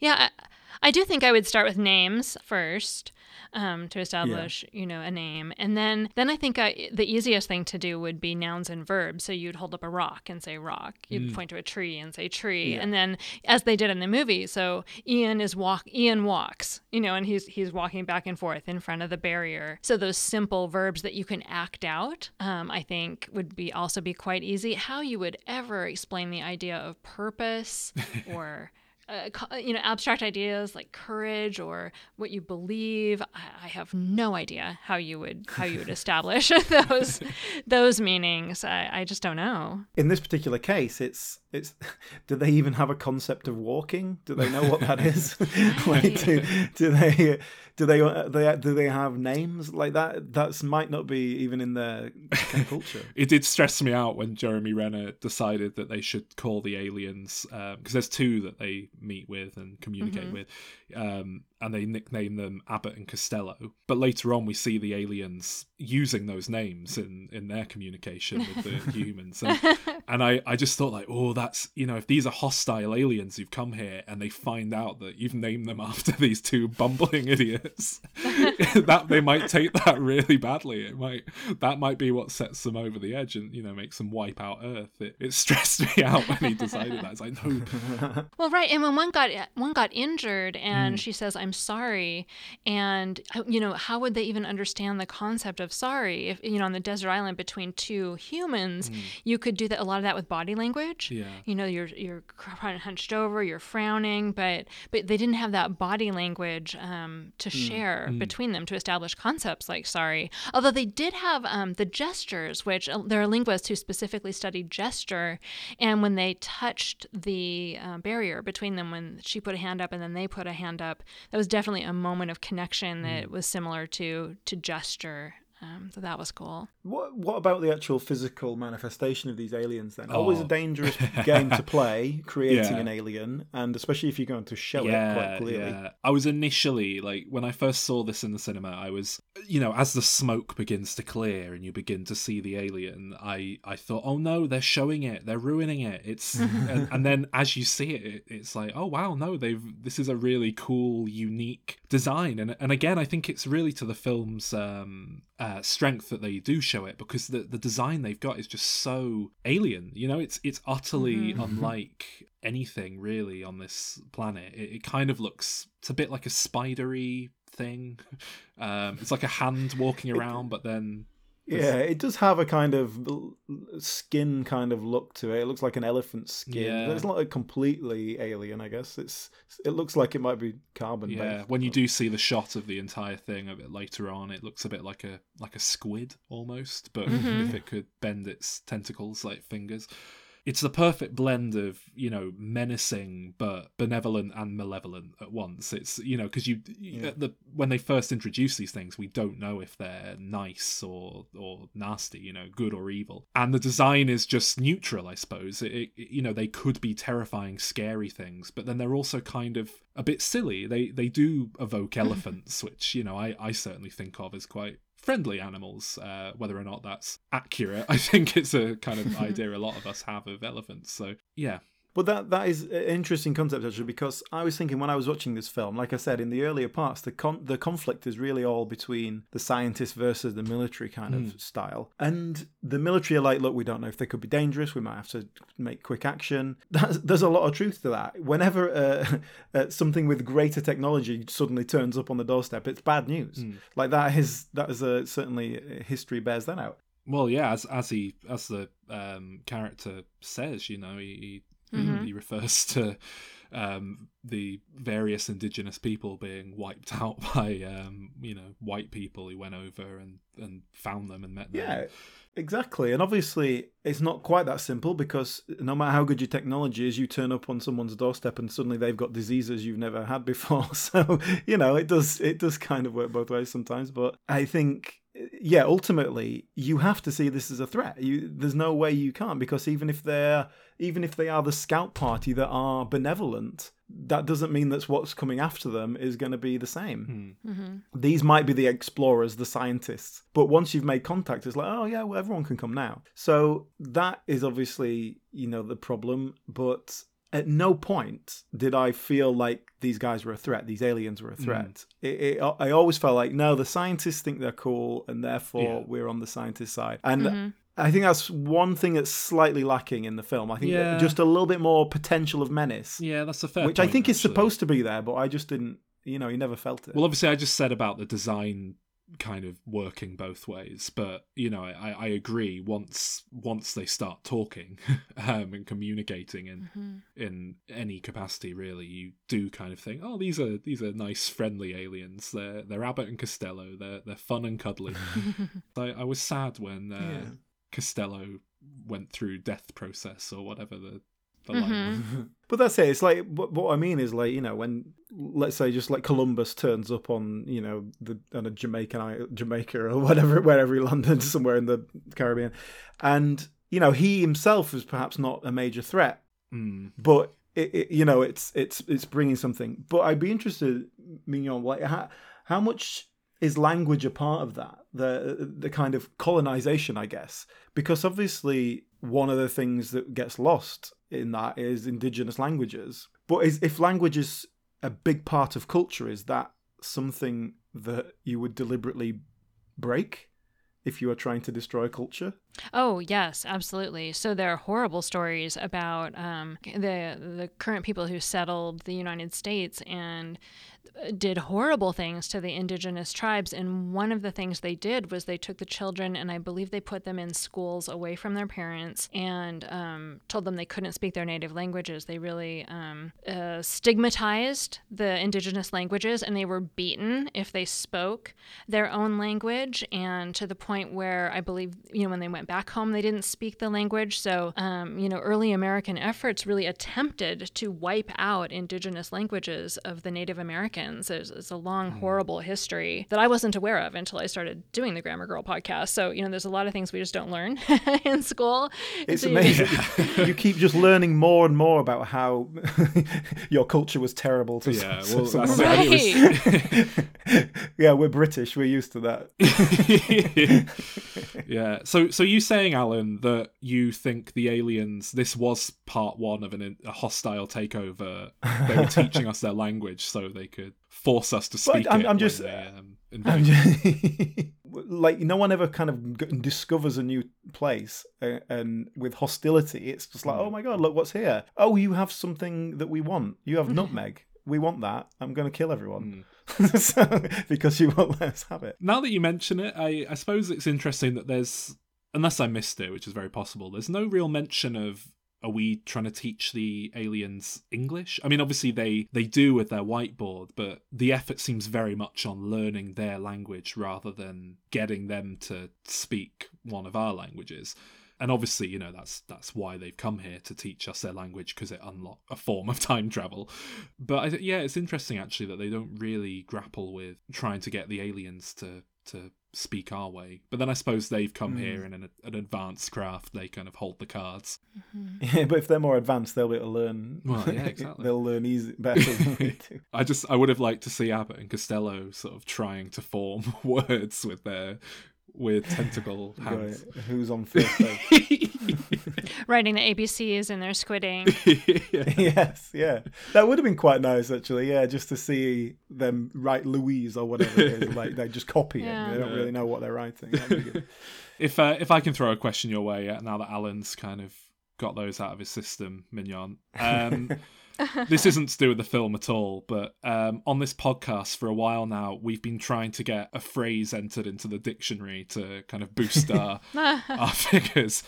[0.00, 0.44] yeah, I,
[0.82, 3.12] I do think I would start with names first
[3.52, 4.80] um, to establish, yeah.
[4.80, 8.00] you know, a name, and then then I think I, the easiest thing to do
[8.00, 9.24] would be nouns and verbs.
[9.24, 10.94] So you'd hold up a rock and say rock.
[11.08, 11.34] You'd mm.
[11.34, 12.80] point to a tree and say tree, yeah.
[12.80, 14.46] and then as they did in the movie.
[14.46, 15.86] So Ian is walk.
[15.92, 19.16] Ian walks, you know, and he's he's walking back and forth in front of the
[19.18, 19.78] barrier.
[19.82, 24.00] So those simple verbs that you can act out, um, I think, would be also
[24.00, 24.74] be quite easy.
[24.82, 27.92] How you would ever explain the idea of purpose
[28.26, 28.72] or
[29.08, 33.22] uh, you know abstract ideas like courage or what you believe.
[33.34, 37.20] I, I have no idea how you would how you would establish those
[37.66, 38.64] those meanings.
[38.64, 39.84] I, I just don't know.
[39.96, 41.74] In this particular case it's it's
[42.26, 44.18] do they even have a concept of walking?
[44.24, 45.36] Do they know what that is?
[45.86, 46.42] Like do,
[46.74, 47.38] do they
[47.76, 49.72] do they, uh, they do they have names?
[49.72, 52.10] Like that that's might not be even in their
[52.68, 53.02] culture.
[53.14, 57.46] It did stress me out when jeremy renner decided that they should call the aliens
[57.50, 60.32] because um, there's two that they meet with and communicate mm-hmm.
[60.34, 60.46] with
[60.94, 63.56] um, and they nickname them Abbott and Costello.
[63.86, 68.64] But later on, we see the aliens using those names in, in their communication with
[68.64, 69.44] the humans.
[69.44, 69.78] And,
[70.08, 73.36] and I, I just thought, like, oh, that's, you know, if these are hostile aliens
[73.36, 77.28] who've come here and they find out that you've named them after these two bumbling
[77.28, 78.00] idiots,
[78.74, 80.84] that they might take that really badly.
[80.84, 81.22] It might,
[81.60, 84.40] that might be what sets them over the edge and, you know, makes them wipe
[84.40, 85.00] out Earth.
[85.00, 87.12] It, it stressed me out when he decided that.
[87.12, 88.24] It's like, no.
[88.36, 88.70] Well, right.
[88.70, 90.98] And when one got, one got injured and mm.
[90.98, 92.26] she says, I'm sorry.
[92.66, 96.28] And, uh, you know, how would they even understand the concept of sorry?
[96.28, 98.96] If, you know, on the desert island between two humans, mm.
[99.24, 101.10] you could do that a lot of that with body language.
[101.10, 101.24] Yeah.
[101.44, 106.10] You know, you're, you're hunched over, you're frowning, but, but they didn't have that body
[106.10, 107.52] language um, to mm.
[107.52, 108.18] share mm.
[108.18, 110.30] between them to establish concepts like sorry.
[110.54, 114.70] Although they did have um, the gestures, which uh, there are linguists who specifically studied
[114.70, 115.38] gesture.
[115.78, 119.92] And when they touched the uh, barrier between them, when she put a hand up
[119.92, 123.24] and then they put a hand up, that was definitely a moment of connection that
[123.24, 123.30] mm.
[123.30, 126.68] was similar to to gesture um, so that was cool.
[126.82, 129.94] What What about the actual physical manifestation of these aliens?
[129.94, 130.16] Then, oh.
[130.16, 130.48] always a oh.
[130.48, 132.80] dangerous game to play, creating yeah.
[132.80, 135.70] an alien, and especially if you're going to show yeah, it quite clearly.
[135.70, 135.90] Yeah.
[136.02, 139.60] I was initially like when I first saw this in the cinema, I was, you
[139.60, 143.58] know, as the smoke begins to clear and you begin to see the alien, I
[143.62, 146.02] I thought, oh no, they're showing it, they're ruining it.
[146.04, 150.00] It's and, and, then as you see it, it's like, oh wow, no, they've this
[150.00, 153.94] is a really cool, unique design, and and again, I think it's really to the
[153.94, 158.38] film's um, uh, strength that they do show it because the the design they've got
[158.38, 159.92] is just so alien.
[159.94, 161.40] You know, it's it's utterly mm-hmm.
[161.40, 164.52] unlike anything really on this planet.
[164.54, 167.98] It, it, kind of looks it's a bit like a spidery thing.
[168.58, 171.06] Um, it's like a hand walking around, but then
[171.46, 172.96] yeah, it does have a kind of
[173.78, 175.40] skin kind of look to it.
[175.40, 176.62] It looks like an elephant skin.
[176.62, 176.90] Yeah.
[176.90, 178.96] It's not a completely alien, I guess.
[178.98, 179.30] It's
[179.64, 181.10] it looks like it might be carbon.
[181.10, 181.20] Based.
[181.20, 184.30] Yeah, when you do see the shot of the entire thing a bit later on,
[184.30, 187.48] it looks a bit like a like a squid almost, but mm-hmm.
[187.48, 189.88] if it could bend its tentacles like fingers
[190.44, 195.72] it's the perfect blend of you know menacing but benevolent and malevolent at once.
[195.72, 197.12] It's you know because you yeah.
[197.16, 201.68] the when they first introduce these things we don't know if they're nice or or
[201.74, 203.26] nasty you know good or evil.
[203.34, 205.62] And the design is just neutral i suppose.
[205.62, 209.56] It, it, you know they could be terrifying scary things but then they're also kind
[209.56, 210.66] of a bit silly.
[210.66, 214.78] They they do evoke elephants which you know i i certainly think of as quite
[215.02, 215.98] friendly animals.
[215.98, 219.76] Uh, whether or not that's accurate, I think it's a kind of idea a lot
[219.76, 220.92] of us have of elephants.
[220.92, 221.58] So yeah,
[221.94, 225.08] but that that is an interesting concept actually because I was thinking when I was
[225.08, 228.18] watching this film, like I said in the earlier parts, the con- the conflict is
[228.18, 231.34] really all between the scientists versus the military kind mm.
[231.34, 234.28] of style, and the military are like, look, we don't know if they could be
[234.28, 234.74] dangerous.
[234.74, 235.28] We might have to
[235.58, 236.56] make quick action.
[236.70, 238.20] That's, there's a lot of truth to that.
[238.20, 239.18] Whenever uh,
[239.58, 243.38] uh, something with greater technology suddenly turns up on the doorstep, it's bad news.
[243.38, 243.56] Mm.
[243.76, 246.78] Like that is that is a certainly uh, history bears that out.
[247.06, 251.42] Well, yeah, as as he as the um, character says, you know, he, he
[251.72, 252.04] Mm-hmm.
[252.04, 252.96] He refers to
[253.52, 259.38] um, the various indigenous people being wiped out by um, you know white people who
[259.38, 261.60] went over and, and found them and met them.
[261.60, 261.84] Yeah,
[262.36, 262.92] exactly.
[262.92, 266.98] And obviously, it's not quite that simple because no matter how good your technology is,
[266.98, 270.66] you turn up on someone's doorstep and suddenly they've got diseases you've never had before.
[270.74, 273.90] So you know, it does it does kind of work both ways sometimes.
[273.90, 275.01] But I think
[275.40, 278.02] yeah, ultimately you have to see this as a threat.
[278.02, 280.48] You, there's no way you can't because even if they're
[280.78, 285.14] even if they are the scout party that are benevolent, that doesn't mean that what's
[285.14, 287.36] coming after them is going to be the same.
[287.44, 287.50] Hmm.
[287.50, 288.00] Mm-hmm.
[288.00, 291.84] These might be the explorers, the scientists, but once you've made contact, it's like, oh
[291.84, 293.02] yeah, well everyone can come now.
[293.14, 297.02] So that is obviously you know the problem, but
[297.32, 300.66] at no point did I feel like these guys were a threat.
[300.66, 301.44] These aliens were a mm.
[301.44, 301.84] threat.
[302.00, 305.84] It, it, I always felt like no, the scientists think they're cool, and therefore Yeah.
[305.86, 307.00] we're on the scientist side.
[307.04, 307.48] And mm-hmm.
[307.76, 310.50] I think that's one thing that's slightly lacking in the film.
[310.50, 310.98] I think Yeah.
[310.98, 313.92] just a little bit more potential of menace, Yeah, that's a fair which I point,
[313.92, 315.78] think is supposed to be there, but I just didn't.
[316.04, 316.96] You know, you never felt it.
[316.96, 318.74] Well, obviously, I just said about the design
[319.18, 322.60] kind of working both ways, but you know, I, I agree.
[322.60, 324.78] Once once they start talking
[325.16, 330.40] um, and communicating in in any capacity, really, you do kind of think, oh, these
[330.40, 332.32] are these are nice, friendly aliens.
[332.32, 333.76] They're they're Abbott and Costello.
[333.78, 334.94] They're they're fun and cuddly.
[335.76, 337.30] I, I was sad when uh, Yeah.
[337.70, 338.38] Costello
[338.86, 341.00] went through death process or whatever the
[341.46, 342.26] the was.
[342.48, 342.90] But that's it.
[342.90, 346.02] It's like what, what I mean is like you know when let's say just like
[346.02, 350.80] Columbus turns up on you know the on a Jamaican Jamaica or whatever wherever he
[350.80, 352.52] landed somewhere in the Caribbean,
[353.00, 356.22] and you know he himself is perhaps not a major threat,
[356.52, 356.92] Mm.
[356.98, 359.84] but it, it, you know it's it's it's bringing something.
[359.88, 360.84] But I'd be interested,
[361.26, 362.10] Mignon, like how
[362.44, 363.08] how much
[363.40, 364.76] is language a part of that?
[364.92, 370.38] The the kind of colonization, I guess, because obviously one of the things that gets
[370.38, 373.08] lost in that is indigenous languages.
[373.26, 374.46] But is, if language is
[374.82, 379.20] a big part of culture, is that something that you would deliberately
[379.78, 380.28] break
[380.84, 382.34] if you are trying to destroy culture?
[382.72, 384.12] Oh yes, absolutely.
[384.12, 389.34] So there are horrible stories about um, the the current people who settled the United
[389.34, 390.38] States and
[391.16, 393.52] did horrible things to the indigenous tribes.
[393.52, 396.70] And one of the things they did was they took the children and I believe
[396.70, 400.92] they put them in schools away from their parents and um, told them they couldn't
[400.92, 402.04] speak their native languages.
[402.04, 408.34] They really um, uh, stigmatized the indigenous languages and they were beaten if they spoke
[408.68, 409.84] their own language.
[409.92, 413.02] And to the point where I believe, you know, when they went back home, they
[413.02, 414.18] didn't speak the language.
[414.20, 420.02] So, um, you know, early American efforts really attempted to wipe out indigenous languages of
[420.02, 421.10] the Native Americans.
[421.10, 424.94] It's, there's a long, horrible history that I wasn't aware of until I started doing
[424.94, 425.88] the Grammar Girl podcast.
[425.90, 427.58] So, you know, there's a lot of things we just don't learn
[428.04, 428.70] in school.
[429.08, 429.66] It's So amazing.
[430.26, 432.48] you keep just learning more and more about how
[433.50, 436.46] your culture was terrible to Yeah, some- well, some- that's it.
[436.46, 438.56] It was- yeah, we're British.
[438.56, 439.30] We're used to that.
[441.46, 441.80] Yeah.
[441.84, 445.12] So, so you saying, Alan, that you think the aliens?
[445.12, 448.30] This was part one of an, a hostile takeover.
[448.68, 452.00] They were teaching us their language so they could force us to But speak I'm-
[452.02, 452.06] it.
[452.06, 453.84] I'm just- um, I'm just-
[454.86, 457.22] like no one ever kind of discovers a new
[457.52, 461.76] place uh, and with hostility it's just like oh my god look what's here oh
[461.76, 465.56] you have something that we want you have nutmeg we want that i'm going to
[465.56, 466.24] kill everyone
[466.76, 470.14] so, because you won't let us have it now that you mention it, I, I
[470.14, 471.76] suppose it's interesting that there's,
[472.12, 475.08] unless I missed it, which is very possible, there's no real mention of
[475.44, 478.20] are we trying to teach the aliens English?
[478.22, 482.24] I mean, obviously they they do with their whiteboard, but the effort seems very much
[482.24, 487.74] on learning their language rather than getting them to speak one of our languages.
[488.22, 491.56] And obviously, you know that's that's why they've come here to teach us their language
[491.56, 493.50] because it unlock a form of time travel.
[493.98, 497.70] But I, th- yeah, it's interesting actually that they don't really grapple with trying to
[497.70, 500.42] get the aliens to to speak our way.
[500.50, 501.86] But then I suppose they've come here mm.
[501.86, 503.34] in an, an advanced craft.
[503.34, 504.60] They kind of hold the cards.
[504.96, 505.36] Mm-hmm.
[505.38, 508.04] yeah but if they're more advanced they'll be able to learn Well, yeah, exactly.
[508.04, 511.12] they'll learn easy better than we do I just I would have liked to see
[511.12, 514.78] Abbott and Costello sort of trying to form words with their
[515.34, 516.84] weird tentacle hands.
[516.94, 518.48] Right, who's on first base?
[519.46, 521.26] writing the ABCs and their squidding.
[522.18, 523.00] yes, yeah.
[523.32, 524.68] That would have been quite nice, actually.
[524.70, 527.94] Yeah, just to see them write Louise or whatever it is.
[527.94, 529.08] Like they just copy Yeah.
[529.08, 529.12] it.
[529.14, 529.36] They don't Yeah.
[529.36, 530.30] really know what they're writing.
[530.32, 530.88] That'd be good.
[531.38, 534.20] If uh, if I can throw a question your way uh, now that Alan's kind
[534.20, 534.34] of
[534.78, 536.58] got those out of his system, Mignon.
[536.78, 537.30] Um,
[538.08, 541.48] this isn't to do with the film at all, but um, on this podcast for
[541.48, 545.62] a while now, we've been trying to get a phrase entered into the dictionary to
[545.68, 548.02] kind of boost our our figures.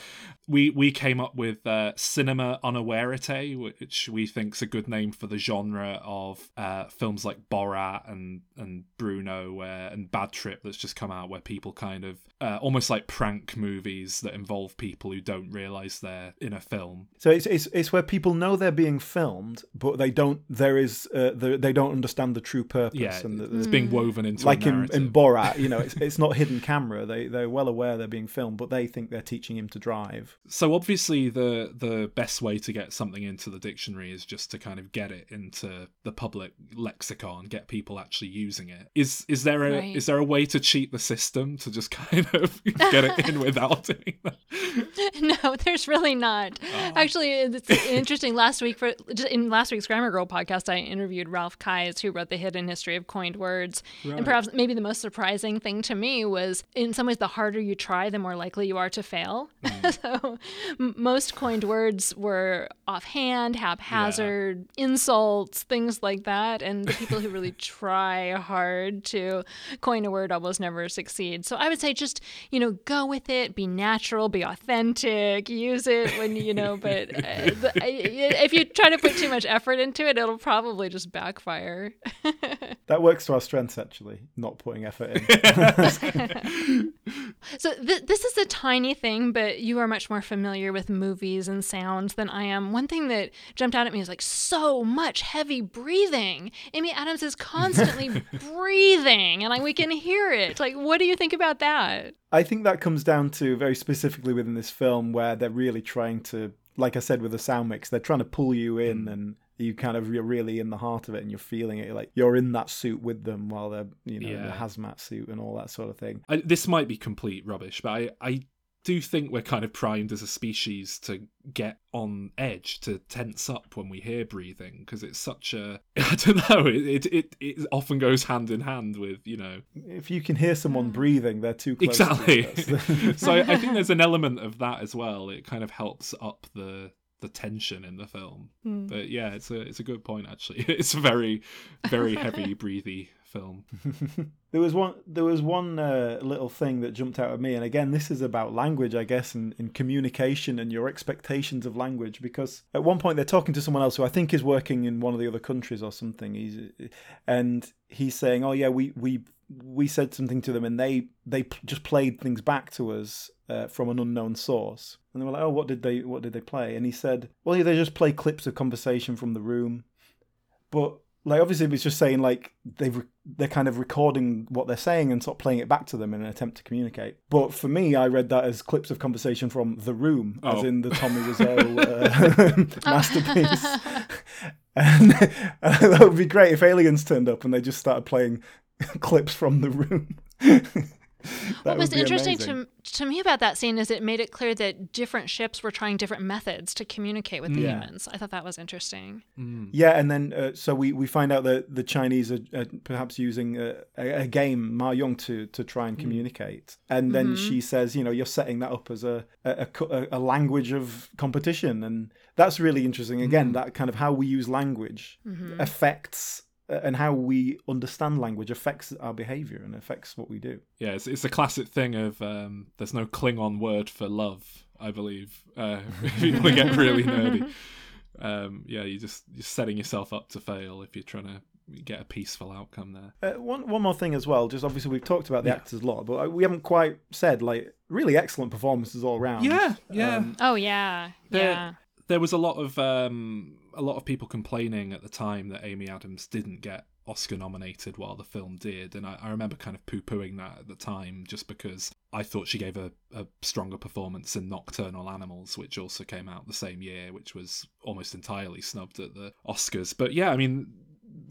[0.46, 5.26] We we came up with uh, cinema unawarite, which we think's a good name for
[5.26, 10.76] the genre of uh, films like Borat and and Bruno, where and Bad Trip that's
[10.76, 15.12] just come out, where people kind of uh, almost like prank movies that involve people
[15.12, 17.08] who don't realize they're in a film.
[17.18, 20.42] So it's it's, it's where people know they're being filmed, but they don't.
[20.50, 23.00] There is uh, the, they don't understand the true purpose.
[23.00, 26.18] Yeah, and the, it's being woven into like in, in Borat, you know, it's it's
[26.18, 27.06] not hidden camera.
[27.06, 30.33] They they're well aware they're being filmed, but they think they're teaching him to drive.
[30.48, 34.58] So obviously the the best way to get something into the dictionary is just to
[34.58, 39.44] kind of get it into the public lexicon get people actually using it is is
[39.44, 43.04] there a is there a way to cheat the system to just kind of get
[43.04, 44.36] it in without doing that
[45.20, 46.58] no, there's really not.
[46.62, 46.92] Oh.
[46.96, 48.34] Actually, it's interesting.
[48.34, 52.10] Last week, for just in last week's Grammar Girl podcast, I interviewed Ralph Keyes, who
[52.10, 53.82] wrote the Hidden History of Coined Words.
[54.04, 57.60] And perhaps maybe the most surprising thing to me was, in some ways, the harder
[57.60, 59.48] you try, the more likely you are to fail.
[59.64, 60.20] Mm.
[60.22, 60.23] so,
[60.78, 66.62] most coined words were offhand, haphazard, insults, things like that.
[66.62, 69.42] And the people who really try hard to
[69.80, 71.44] coin a word almost never succeed.
[71.46, 72.20] So I would say just,
[72.50, 77.14] you know, go with it, be natural, be authentic, use it when, you know, but
[77.14, 77.20] uh,
[77.60, 81.92] the- if you try to put too much effort into it, it'll probably just backfire.
[82.86, 84.20] That works to our strengths, actually.
[84.36, 86.92] Not putting effort in.
[87.58, 91.48] So th- this is a tiny thing, but you are much more familiar with movies
[91.48, 92.72] and sounds than I am.
[92.72, 96.50] One thing that jumped out at me is like so much heavy breathing.
[96.72, 100.60] Amy Adams is constantly breathing, and like we can hear it.
[100.60, 102.14] Like, what do you think about that?
[102.32, 106.20] I think that comes down to very specifically within this film where they're really trying
[106.24, 109.12] to, like I said with the sound mix, they're trying to pull you in mm.
[109.12, 111.94] and you kind of you're really in the heart of it and you're feeling it
[111.94, 115.28] like you're in that suit with them while they're you know in the hazmat suit
[115.28, 116.22] and all that sort of thing.
[116.28, 118.40] I, this might be complete rubbish but i i
[118.84, 123.48] do think we're kind of primed as a species to get on edge to tense
[123.48, 124.76] up when we hear breathing?
[124.80, 128.60] Because it's such a i don't know it, it it it often goes hand in
[128.60, 129.62] hand with you know.
[129.74, 130.92] If you can hear someone mm.
[130.92, 132.00] breathing, they're too close.
[132.00, 132.36] exactly.
[132.36, 132.42] you.
[132.42, 135.30] That's- so I, I think there's an element of that as well.
[135.30, 138.50] It kind of helps up the the tension in the film.
[138.64, 138.86] Hmm.
[138.86, 140.64] But yeah it's a it's a good point actually.
[140.68, 141.42] It's a very
[141.88, 143.64] very heavy breathy film
[144.54, 144.94] There was one.
[145.04, 148.20] There was one uh, little thing that jumped out at me, and again, this is
[148.20, 152.22] about language, I guess, and, and communication and your expectations of language.
[152.22, 155.00] Because at one point they're talking to someone else who I think is working in
[155.00, 156.36] one of the other countries or something.
[156.36, 156.70] He's
[157.26, 159.24] and he's saying, "Oh yeah, we we
[159.64, 163.32] we said something to them, and they they p- just played things back to us
[163.48, 166.32] uh, from an unknown source." And they were like, "Oh, what did they what did
[166.32, 169.42] they play?" And he said, "Well, yeah, they just play clips of conversation from the
[169.42, 169.82] room."
[170.70, 175.10] But like obviously it's just saying like they've they're kind of recording what they're saying
[175.10, 177.16] and sort of playing it back to them in an attempt to communicate.
[177.30, 180.66] But for me, I read that as clips of conversation from The Room, as Oh.
[180.66, 181.78] in the Tommy Wiseau
[182.84, 183.64] uh, masterpiece.
[184.76, 185.10] and
[185.60, 188.42] that would be great if aliens turned up and they just started playing
[189.00, 190.18] clips from The Room.
[191.62, 194.92] what was interesting to, to me about that scene is it made it clear that
[194.92, 197.80] different ships were trying different methods to communicate with the Yeah.
[197.80, 198.08] humans.
[198.12, 199.22] I thought that was interesting.
[199.72, 203.18] Yeah, and then uh, so we, we find out that the Chinese are, are perhaps
[203.18, 207.48] using a, a, a game mahjong to to try and communicate, and then mm-hmm.
[207.48, 210.18] she says, you know, you're setting that up as a a, a co- a- a
[210.18, 213.22] language of competition, and that's really interesting.
[213.22, 215.60] Again, that kind of how we use language mm-hmm.
[215.60, 216.42] affects.
[216.68, 220.60] Uh, And how we understand language affects our behavior and affects what we do.
[220.78, 224.90] Yeah, it's, it's a classic thing of um, there's no Klingon word for love, I
[224.90, 225.42] believe.
[225.56, 227.50] Uh, if you want to get really nerdy,
[228.20, 231.40] um, yeah, you're just you're setting yourself up to fail if you're trying to
[231.84, 233.32] get a peaceful outcome there.
[233.34, 234.48] Uh, one one more thing as well.
[234.48, 237.40] Just obviously we've talked about the actors a lot, but uh, we haven't quite said
[237.42, 239.44] like really excellent performances all around.
[239.44, 240.16] Yeah, yeah.
[240.16, 241.72] Um, Oh yeah, There, yeah.
[242.08, 245.64] there was a lot of um, a lot of people complaining at the time that
[245.64, 249.76] Amy Adams didn't get Oscar nominated while the film did, and I, I remember kind
[249.76, 253.26] of poo pooing that at the time just because I thought she gave a, a
[253.42, 258.14] stronger performance in Nocturnal Animals, which also came out the same year, which was almost
[258.14, 259.96] entirely snubbed at the Oscars.
[259.96, 260.66] But yeah, I mean.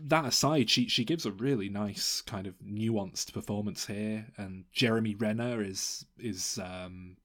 [0.05, 5.13] That aside, she she gives a really nice kind of nuanced performance here, and Jeremy
[5.13, 7.17] Renner is is um,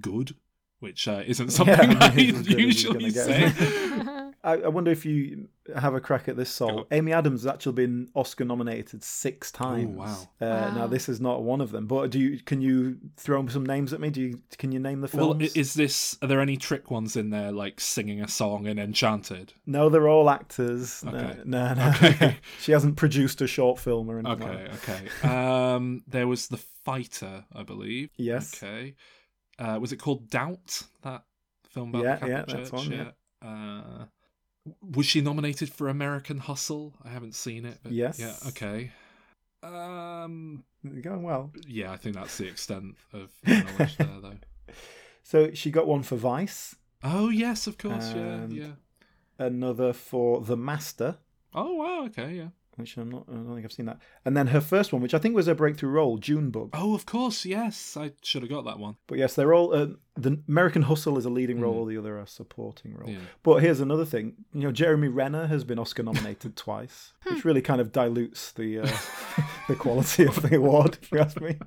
[0.00, 0.34] good,
[0.80, 3.52] which uh, isn't something Yeah, I he's as good as usually say.
[3.52, 4.14] get.
[4.44, 6.86] I, I wonder if you have a crack at this, Sol.
[6.92, 9.96] Amy Adams has actually been Oscar nominated six times.
[9.96, 10.28] wow.
[10.40, 11.86] Uh, Now this is not one of them.
[11.88, 14.10] But do you can you throw some names at me?
[14.10, 15.56] Do you can you name the well, films?
[15.56, 16.16] i- is this?
[16.22, 19.54] Are there any trick ones in there, like singing a song in Enchanted?
[19.66, 21.02] No, they're all actors.
[21.04, 21.40] No, Okay.
[21.44, 21.88] no, no.
[22.04, 22.36] Okay.
[22.60, 24.48] she hasn't produced a short film or anything.
[24.48, 25.08] Okay, that.
[25.28, 25.28] okay.
[25.28, 28.10] Um, there was the fighter, I believe.
[28.16, 28.54] Yes.
[28.62, 28.94] Okay.
[29.58, 30.82] Uh, was it called Doubt?
[31.02, 31.24] That
[31.68, 32.88] film about Yeah, the Catholic yeah, that's Church.
[32.88, 33.48] one, yeah.
[33.48, 34.04] Uh,
[34.94, 36.94] was she nominated for American Hustle?
[37.04, 37.78] I haven't seen it.
[37.82, 38.18] But Yes.
[38.18, 38.34] Yeah.
[38.48, 38.90] Okay.
[39.62, 40.64] Um.
[41.02, 41.50] Going well.
[41.66, 44.36] Yeah, I think that's the extent of knowledge there, though.
[45.24, 48.14] So she got one for Vice, Oh yes, of course.
[48.14, 48.46] Yeah.
[48.48, 48.72] Yeah.
[49.38, 51.18] another for The Master,
[51.54, 52.04] Oh wow.
[52.06, 52.32] Okay.
[52.36, 52.48] Yeah.
[52.78, 53.24] Which I'm not.
[53.28, 53.98] I don't think I've seen that.
[54.24, 56.70] And then her first one, which I think was her breakthrough role, June Junebug.
[56.72, 57.44] Oh, of course.
[57.44, 58.96] Yes, I should have got that one.
[59.06, 59.74] But yes, they're all.
[59.74, 63.08] Uh, the American Hustle is a leading role, the other a supporting role.
[63.08, 63.14] Hmm.
[63.14, 63.20] Yeah.
[63.42, 64.34] But here's another thing.
[64.52, 68.80] You know, Jeremy Renner has been Oscar nominated twice, which really kind of dilutes the
[68.80, 68.96] uh,
[69.68, 71.58] the quality of the award, if you ask me.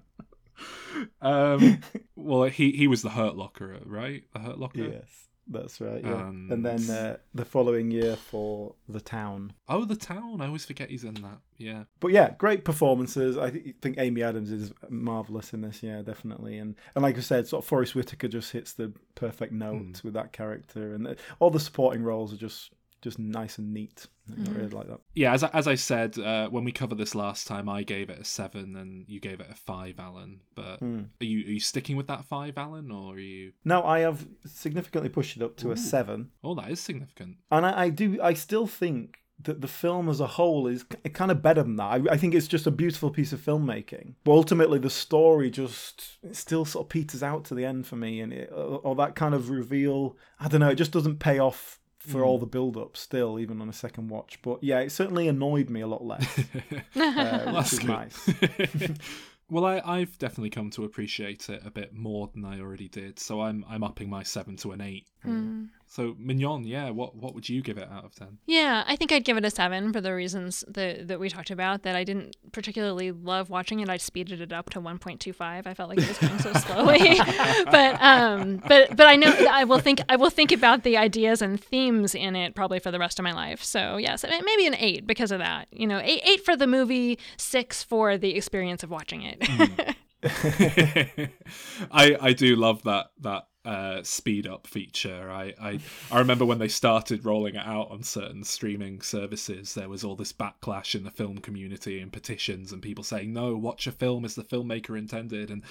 [1.21, 1.81] Um.
[2.15, 4.23] well, he he was the Hurt Locker, right?
[4.33, 4.83] The Hurt Locker.
[4.83, 6.03] Yes, that's right.
[6.03, 6.27] Yeah.
[6.29, 9.53] And- And then uh, the following year for The Town.
[9.67, 10.41] Oh, the town.
[10.41, 11.39] I always forget he's in that.
[11.57, 11.83] Yeah.
[11.99, 13.37] But yeah, great performances.
[13.37, 15.81] I thi- think Amy Adams is marvelous in this.
[15.83, 16.57] Yeah, definitely.
[16.57, 20.13] And and like I said, sort of Forest Whitaker just hits the perfect note with
[20.15, 22.71] that character, and the, all the supporting roles are just
[23.01, 24.07] just nice and neat.
[24.31, 25.01] I really like that.
[25.13, 28.09] Yeah, as I, as I said uh, when we covered this last time, I gave
[28.09, 30.41] it a seven, and you gave it a five, Alan.
[30.55, 31.01] But Hmm.
[31.19, 33.53] are you are you sticking with that five, Alan, or are you?
[33.65, 37.37] No, I have significantly pushed it up to a seven, Oh, that is significant.
[37.51, 38.19] and I, I do.
[38.21, 41.83] I still think that the film as a whole is kind of better than that.
[41.85, 46.19] I, I think it's just a beautiful piece of filmmaking, but ultimately the story just
[46.21, 48.95] it still sort of peters out to the end for me, and it, or, or
[48.97, 50.15] that kind of reveal.
[50.39, 50.69] I don't know.
[50.69, 54.09] It just doesn't pay off for all the build up still, even on a second
[54.09, 54.39] watch.
[54.41, 58.29] But yeah, it certainly annoyed me a lot less, uh, which That's is nice.
[59.49, 63.19] well, I, I've definitely come to appreciate it a bit more than I already did,
[63.19, 65.07] so I'm I'm upping my seven to an eight.
[65.91, 68.37] So Mignon, yeah, what what would you give it out of ten?
[68.45, 71.51] Yeah, I think I'd give it a seven for the reasons that that we talked
[71.51, 71.83] about.
[71.83, 73.89] That I didn't particularly love watching it.
[73.89, 75.67] I speeded it up to one point two five.
[75.67, 77.19] I felt like it was going so slowly.
[77.65, 81.41] but um, but but I know I will think I will think about the ideas
[81.41, 83.61] and themes in it probably for the rest of my life.
[83.61, 85.67] So yes, maybe an eight because of that.
[85.73, 89.97] You know, eight eight for the movie, six for the experience of watching it.
[91.91, 95.29] I I do love that that uh, speed up feature.
[95.31, 95.79] I, I
[96.11, 100.15] I remember when they started rolling it out on certain streaming services, there was all
[100.15, 104.25] this backlash in the film community and petitions and people saying, "No, watch a film
[104.25, 105.61] as the filmmaker intended." And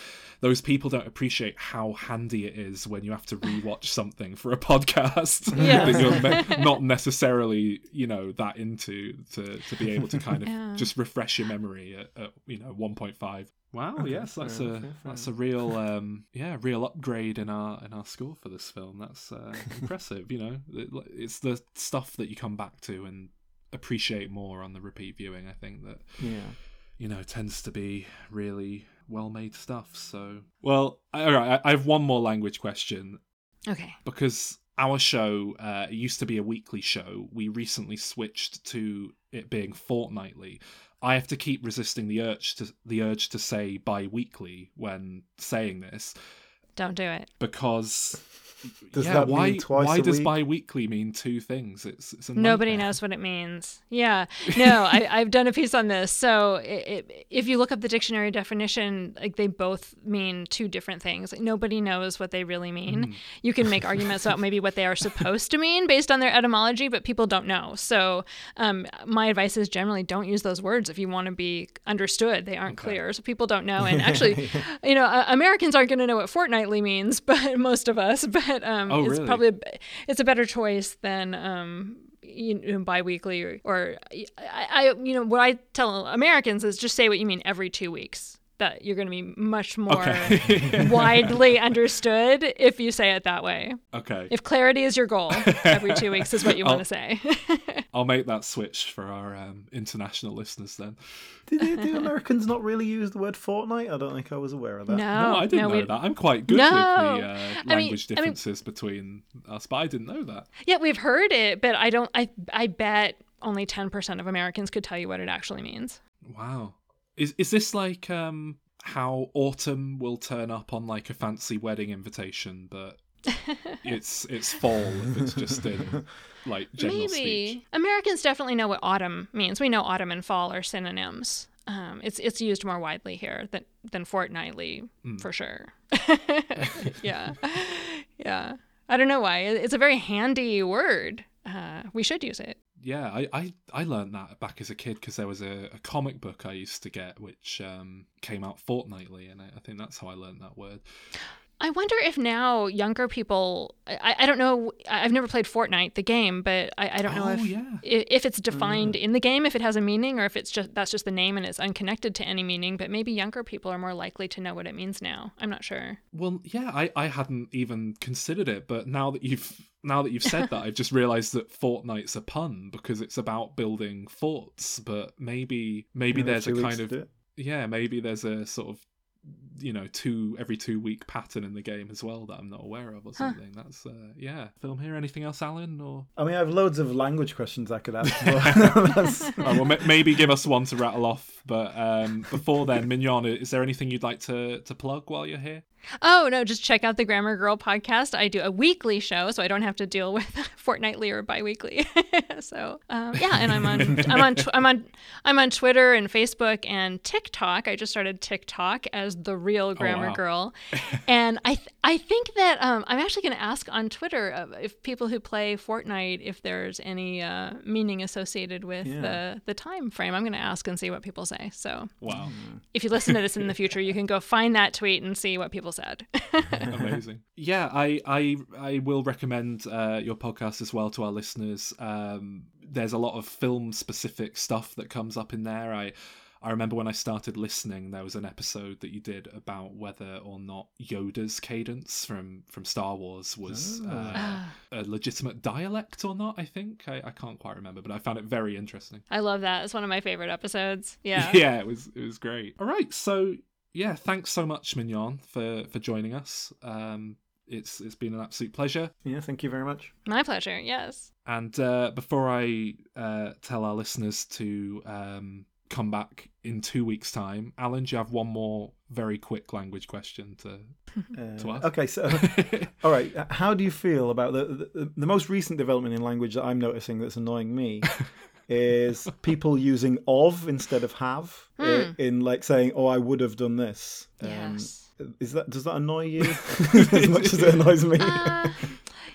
[0.40, 4.52] those people don't appreciate how handy it is when you have to rewatch something for
[4.52, 6.20] a podcast that you're
[6.58, 10.74] me- not necessarily you know that into to to be able to kind of Yeah.
[10.76, 14.82] just refresh your memory at, at you know 1.5 Wow, yes, that's fair a enough,
[14.82, 18.48] yeah, fair that's a real um yeah real upgrade in our in our score for
[18.48, 18.98] this film.
[18.98, 20.30] That's uh, impressive.
[20.32, 23.28] You know, It- it's the stuff that you come back to and
[23.72, 25.46] appreciate more on the repeat viewing.
[25.46, 26.40] I think that Yeah.
[26.98, 29.94] you know tends to be really well made stuff.
[29.96, 33.20] So well, I- all right, I I have one more language question
[33.68, 33.94] okay.
[34.04, 37.28] because our show uh, it used to be a weekly show.
[37.32, 40.60] We recently switched to it being fortnightly.
[41.02, 45.80] I have to keep resisting the urge to the urge to say bi-weekly when saying
[45.80, 46.14] this
[46.76, 47.30] Don't do it.
[48.92, 50.24] Does yeah, that why mean twice why a does week?
[50.24, 51.86] bi-weekly mean two things?
[51.86, 52.86] It's, it's a Nobody nightmare.
[52.88, 53.80] knows what it means.
[53.88, 56.10] Yeah, no, I, I've done a piece on this.
[56.10, 60.68] So it, it, if you look up the dictionary definition, like they both mean two
[60.68, 61.32] different things.
[61.32, 63.04] Like, nobody knows what they really mean.
[63.04, 63.12] Hmm.
[63.42, 66.32] You can make arguments about maybe what they are supposed to mean based on their
[66.32, 67.74] etymology, but people don't know.
[67.76, 68.24] So
[68.56, 72.46] um, my advice is generally don't use those words if you want to be understood.
[72.46, 73.84] They aren't clear, so people don't know.
[73.84, 74.50] And actually,
[74.82, 78.26] you know, uh, Americans aren't going to know what fortnightly means, but most of us.
[78.26, 79.26] But um, Oh, it's really?
[79.26, 79.54] probably a,
[80.08, 83.96] it's a better choice than um, you know, biweekly or, or
[84.38, 87.70] I, I, you know, what I tell Americans is just say what you mean every
[87.70, 88.38] two weeks.
[88.60, 90.86] That you're going to be much more Okay.
[90.90, 93.74] widely understood if you say it that way.
[93.92, 95.32] okay, If clarity is your goal,
[95.64, 97.20] every two weeks is what you want to say.
[97.94, 100.96] I'll make that switch for our um, international listeners then.
[101.46, 103.90] Do, they, do Americans not really use the word fortnight?
[103.90, 104.96] I don't think I was aware of that.
[104.98, 105.90] no, No, I didn't know we- that.
[105.90, 106.64] I'm quite good No.
[106.64, 106.72] with
[107.22, 110.46] the uh, I mean- language I mean- differences between us, but I didn't know that.
[110.66, 112.10] Yeah, we've heard it, but I don't.
[112.14, 116.00] I I bet only ten percent of Americans could tell you what it actually means.
[116.36, 116.74] Wow.
[117.20, 121.90] Is is this like um how autumn will turn up on like a fancy wedding
[121.90, 122.96] invitation, but
[123.84, 126.06] it's it's fall if it's just in
[126.46, 127.62] like general Maybe speech.
[127.74, 129.60] Americans definitely know what autumn means.
[129.60, 131.46] We know autumn and fall are synonyms.
[131.66, 135.18] Um, it's it's used more widely here than than fortnightly Hmm.
[135.18, 135.74] for sure.
[137.02, 137.34] yeah,
[138.18, 138.54] yeah.
[138.88, 139.40] I don't know why.
[139.40, 141.24] It's a very handy word.
[141.46, 142.56] Uh, we should use it.
[142.82, 145.78] Yeah, I, I, I learned that back as a kid because there was a, a
[145.82, 149.78] comic book I used to get which um, came out fortnightly, and I, I think
[149.78, 150.80] that's how I learned that word.
[151.62, 156.02] I wonder if now younger people, I, I don't know, I've never played Fortnite, the
[156.02, 157.76] game, but I, I don't know Oh, if, yeah.
[157.82, 160.50] if if it's defined in the game, if it has a meaning, or if it's
[160.50, 162.78] just that's just the name and it's unconnected to any meaning.
[162.78, 165.34] But maybe younger people are more likely to know what it means now.
[165.38, 165.98] I'm not sure.
[166.14, 170.22] Well, yeah, I, I hadn't even considered it, but now that you've now that you've
[170.22, 174.78] said that, I've just realised that Fortnite's a pun because it's about building forts.
[174.78, 178.78] But maybe maybe Yeah, there's a kind of yeah, maybe there's a sort of
[179.58, 182.62] you know two every two week pattern in the game as well that I'm not
[182.64, 183.52] aware of or something.
[183.54, 184.48] That's uh, yeah.
[184.60, 184.94] Film here.
[184.94, 185.80] Anything else, Alan?
[185.80, 188.14] Or I mean, I have loads of language questions I could ask.
[188.24, 191.42] But oh, well, ma- maybe give us one to rattle off.
[191.46, 195.38] But um, before then, Mignon, is there anything you'd like to to plug while you're
[195.38, 195.62] here?
[196.02, 198.16] Oh no, just check out the Grammar Girl podcast.
[198.16, 200.26] I do a weekly show, so I don't have to deal with
[200.56, 201.86] fortnightly or biweekly.
[202.40, 204.84] so um, yeah, and I'm on I'm on tw- I'm on
[205.24, 207.68] I'm on Twitter and Facebook and TikTok.
[207.68, 210.14] I just started TikTok as the real Grammar wow.
[210.14, 210.54] Girl,
[211.08, 214.82] and I th- I think that um, I'm actually going to ask on Twitter if
[214.82, 219.00] people who play Fortnite if there's any uh, meaning associated with Yeah.
[219.00, 220.14] the the time frame.
[220.14, 221.50] I'm going to ask and see what people say.
[221.54, 222.28] So Wow.
[222.74, 225.16] if you listen to this in the future, you can go find that tweet and
[225.16, 226.06] see what people said.
[226.52, 231.72] amazing yeah i i i will recommend uh your podcast as well to our listeners
[231.78, 235.92] um there's a lot of film specific stuff that comes up in there i
[236.42, 240.20] I remember when I started listening, there was an episode that you did about whether
[240.24, 246.36] or not Yoda's cadence from from Star Wars was uh, a legitimate dialect or not.
[246.38, 249.02] I think I, I can't quite remember, but I found it very interesting.
[249.10, 249.64] I love that.
[249.64, 250.96] It's one of my favorite episodes.
[251.04, 251.30] Yeah.
[251.34, 252.54] yeah, it was it was great.
[252.58, 253.34] All right, so
[253.72, 256.52] yeah, thanks so much, Mignon, for for joining us.
[256.62, 257.16] Um,
[257.46, 258.90] it's it's been an absolute pleasure.
[259.04, 259.92] yeah, thank you very much.
[260.06, 260.58] My pleasure.
[260.58, 261.12] Yes.
[261.26, 267.12] And uh, before I uh, tell our listeners to um, come back in two weeks'
[267.12, 270.60] time, Alan, do you have one more very quick language question to
[271.38, 271.64] to Uh, ask?
[271.66, 272.08] okay, so
[272.84, 276.34] all right, how do you feel about the, the the most recent development in language
[276.34, 277.80] that I'm noticing that's annoying me?
[278.50, 283.36] Is people using of instead of have i- in like saying, "Oh, I would have
[283.36, 284.76] done this." Um, Yes.
[285.18, 286.22] Is that does that annoy you
[286.74, 287.96] as much as it annoys me?
[288.00, 288.48] Uh,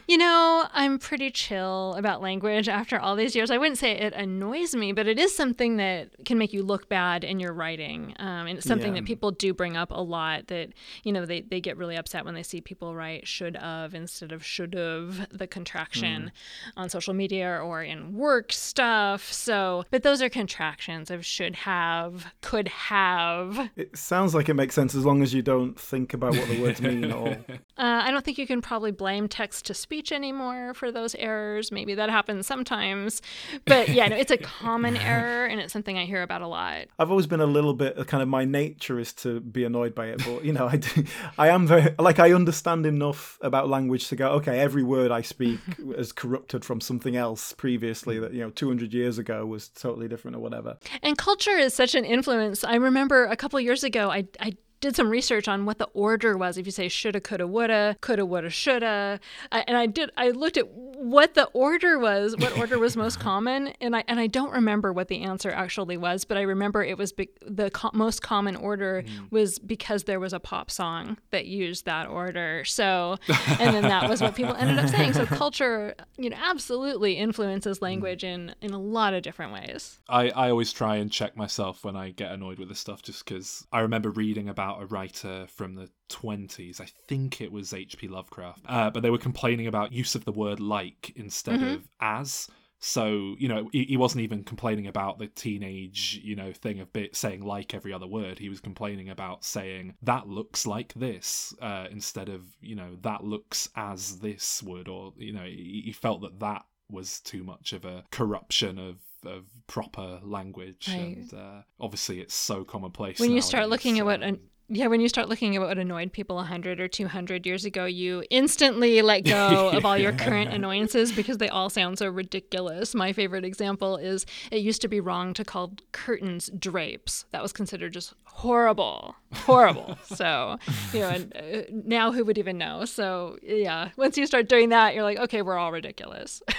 [0.08, 3.52] you know, I'm pretty chill about language after all these years.
[3.52, 6.88] I wouldn't say it annoys me, but it is something that can make you look
[6.90, 8.14] bad in your writing.
[8.20, 9.02] Um, and it's something Yeah.
[9.02, 10.70] that people do bring up a lot that,
[11.04, 14.32] you know, they, they get really upset when they see people write should of instead
[14.32, 16.32] of should have, the contraction
[16.78, 19.32] on social media or in work stuff.
[19.32, 23.70] So, but those are contractions of should have, could have.
[23.76, 26.62] It sounds like it makes sense as long as you don't think about what the
[26.62, 27.36] words mean at all.
[27.78, 31.72] Uh, I don't think you can probably blame text to speech anymore for those errors.
[31.72, 33.22] Maybe that happens sometimes.
[33.66, 36.88] But yeah, no, it's a common error and it's something I hear about a lot.
[37.00, 39.96] I've always been a little bit uh, kind of my nature is to be annoyed
[39.96, 41.04] by it, but you know, I do,
[41.38, 45.22] I am very like I understand enough about language to go, okay, every word I
[45.22, 45.60] speak
[45.98, 50.38] is corrupted from something else previously that you know 200 years ago was totally different
[50.38, 50.78] or whatever.
[51.02, 52.64] And culture is such an influence.
[52.64, 56.38] I remember a couple years ago, I, I did some research on what the order
[56.38, 56.58] was.
[56.58, 59.20] If you say shoulda, coulda, woulda, coulda, woulda, shoulda,
[59.52, 60.12] I, and I did.
[60.18, 64.20] I looked at what the order was, what order was most common, and I and
[64.20, 67.70] I don't remember what the answer actually was, but I remember it was be, the
[67.70, 69.32] co- most common order mm.
[69.32, 72.64] was because there was a pop song that used that order.
[72.66, 73.18] So,
[73.60, 75.14] and then that was what people ended up saying.
[75.14, 80.00] So culture, you know, absolutely influences language in in a lot of different ways.
[80.10, 83.26] I, I always try and check myself when I get annoyed with this stuff just
[83.26, 86.82] because I remember reading about a writer from the 20s.
[86.82, 88.08] I think it was H.P.
[88.08, 88.62] Lovecraft.
[88.68, 92.48] Uh, but they were complaining about use of the word like instead of as.
[92.80, 96.92] So, you know, he, he wasn't even complaining about the teenage, you know, thing of
[96.94, 98.38] bit saying like every other word.
[98.38, 103.24] He was complaining about saying that looks like this uh, instead of, you know, that
[103.24, 104.88] looks as this would.
[104.88, 108.98] Or, you know, he, he felt that that was too much of a corruption of
[109.26, 111.18] of proper language Right.
[111.18, 114.88] and uh, obviously it's so commonplace when you start looking at what um, an yeah,
[114.88, 119.02] when you start looking at what annoyed people 100 or 200 years ago, you instantly
[119.04, 122.96] let go of all your current annoyances because they all sound so ridiculous.
[122.96, 127.26] My favorite example is it used to be wrong to call curtains drapes.
[127.32, 129.98] That was considered just horrible, horrible.
[130.04, 130.58] so,
[130.94, 132.86] you know, and uh, now who would even know?
[132.86, 136.42] So, yeah, once you start doing that, you're like, okay, we're all ridiculous.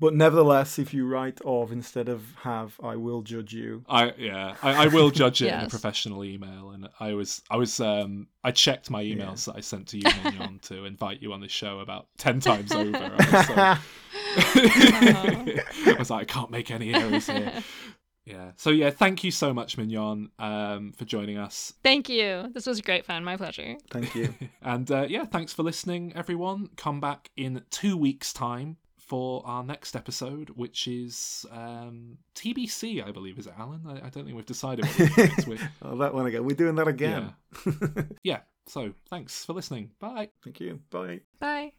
[0.00, 3.84] But nevertheless, if you write of instead of have, I will judge you.
[3.88, 7.56] I yeah, I, I will judge it in a professional email, and I was I
[7.56, 11.32] was um I checked my emails that I sent to you Mignon to invite you
[11.32, 12.96] on the show about ten times over.
[12.96, 13.54] I was, so-
[15.94, 17.52] I was like, I can't make any errors here.
[18.24, 18.52] Yeah.
[18.56, 21.74] So yeah, thank you so much, Mignon, um, for joining us.
[21.82, 22.50] Thank you.
[22.54, 23.24] This was great fun.
[23.24, 23.76] My pleasure.
[23.90, 24.34] Thank you.
[24.62, 26.70] And uh, yeah, thanks for listening, everyone.
[26.76, 33.12] Come back in two weeks' time for our next episode, which is um, TBC, I
[33.12, 33.38] believe.
[33.38, 33.82] Is it Alan?
[33.86, 35.60] I, I don't think we've decided what it's next week.
[35.82, 36.44] oh, that one again.
[36.44, 37.34] We're doing that again.
[38.22, 38.40] Yeah.
[38.66, 39.90] So thanks for listening.
[40.00, 40.30] Bye.
[40.42, 40.80] Thank you.
[40.90, 41.20] Bye.
[41.38, 41.72] Bye.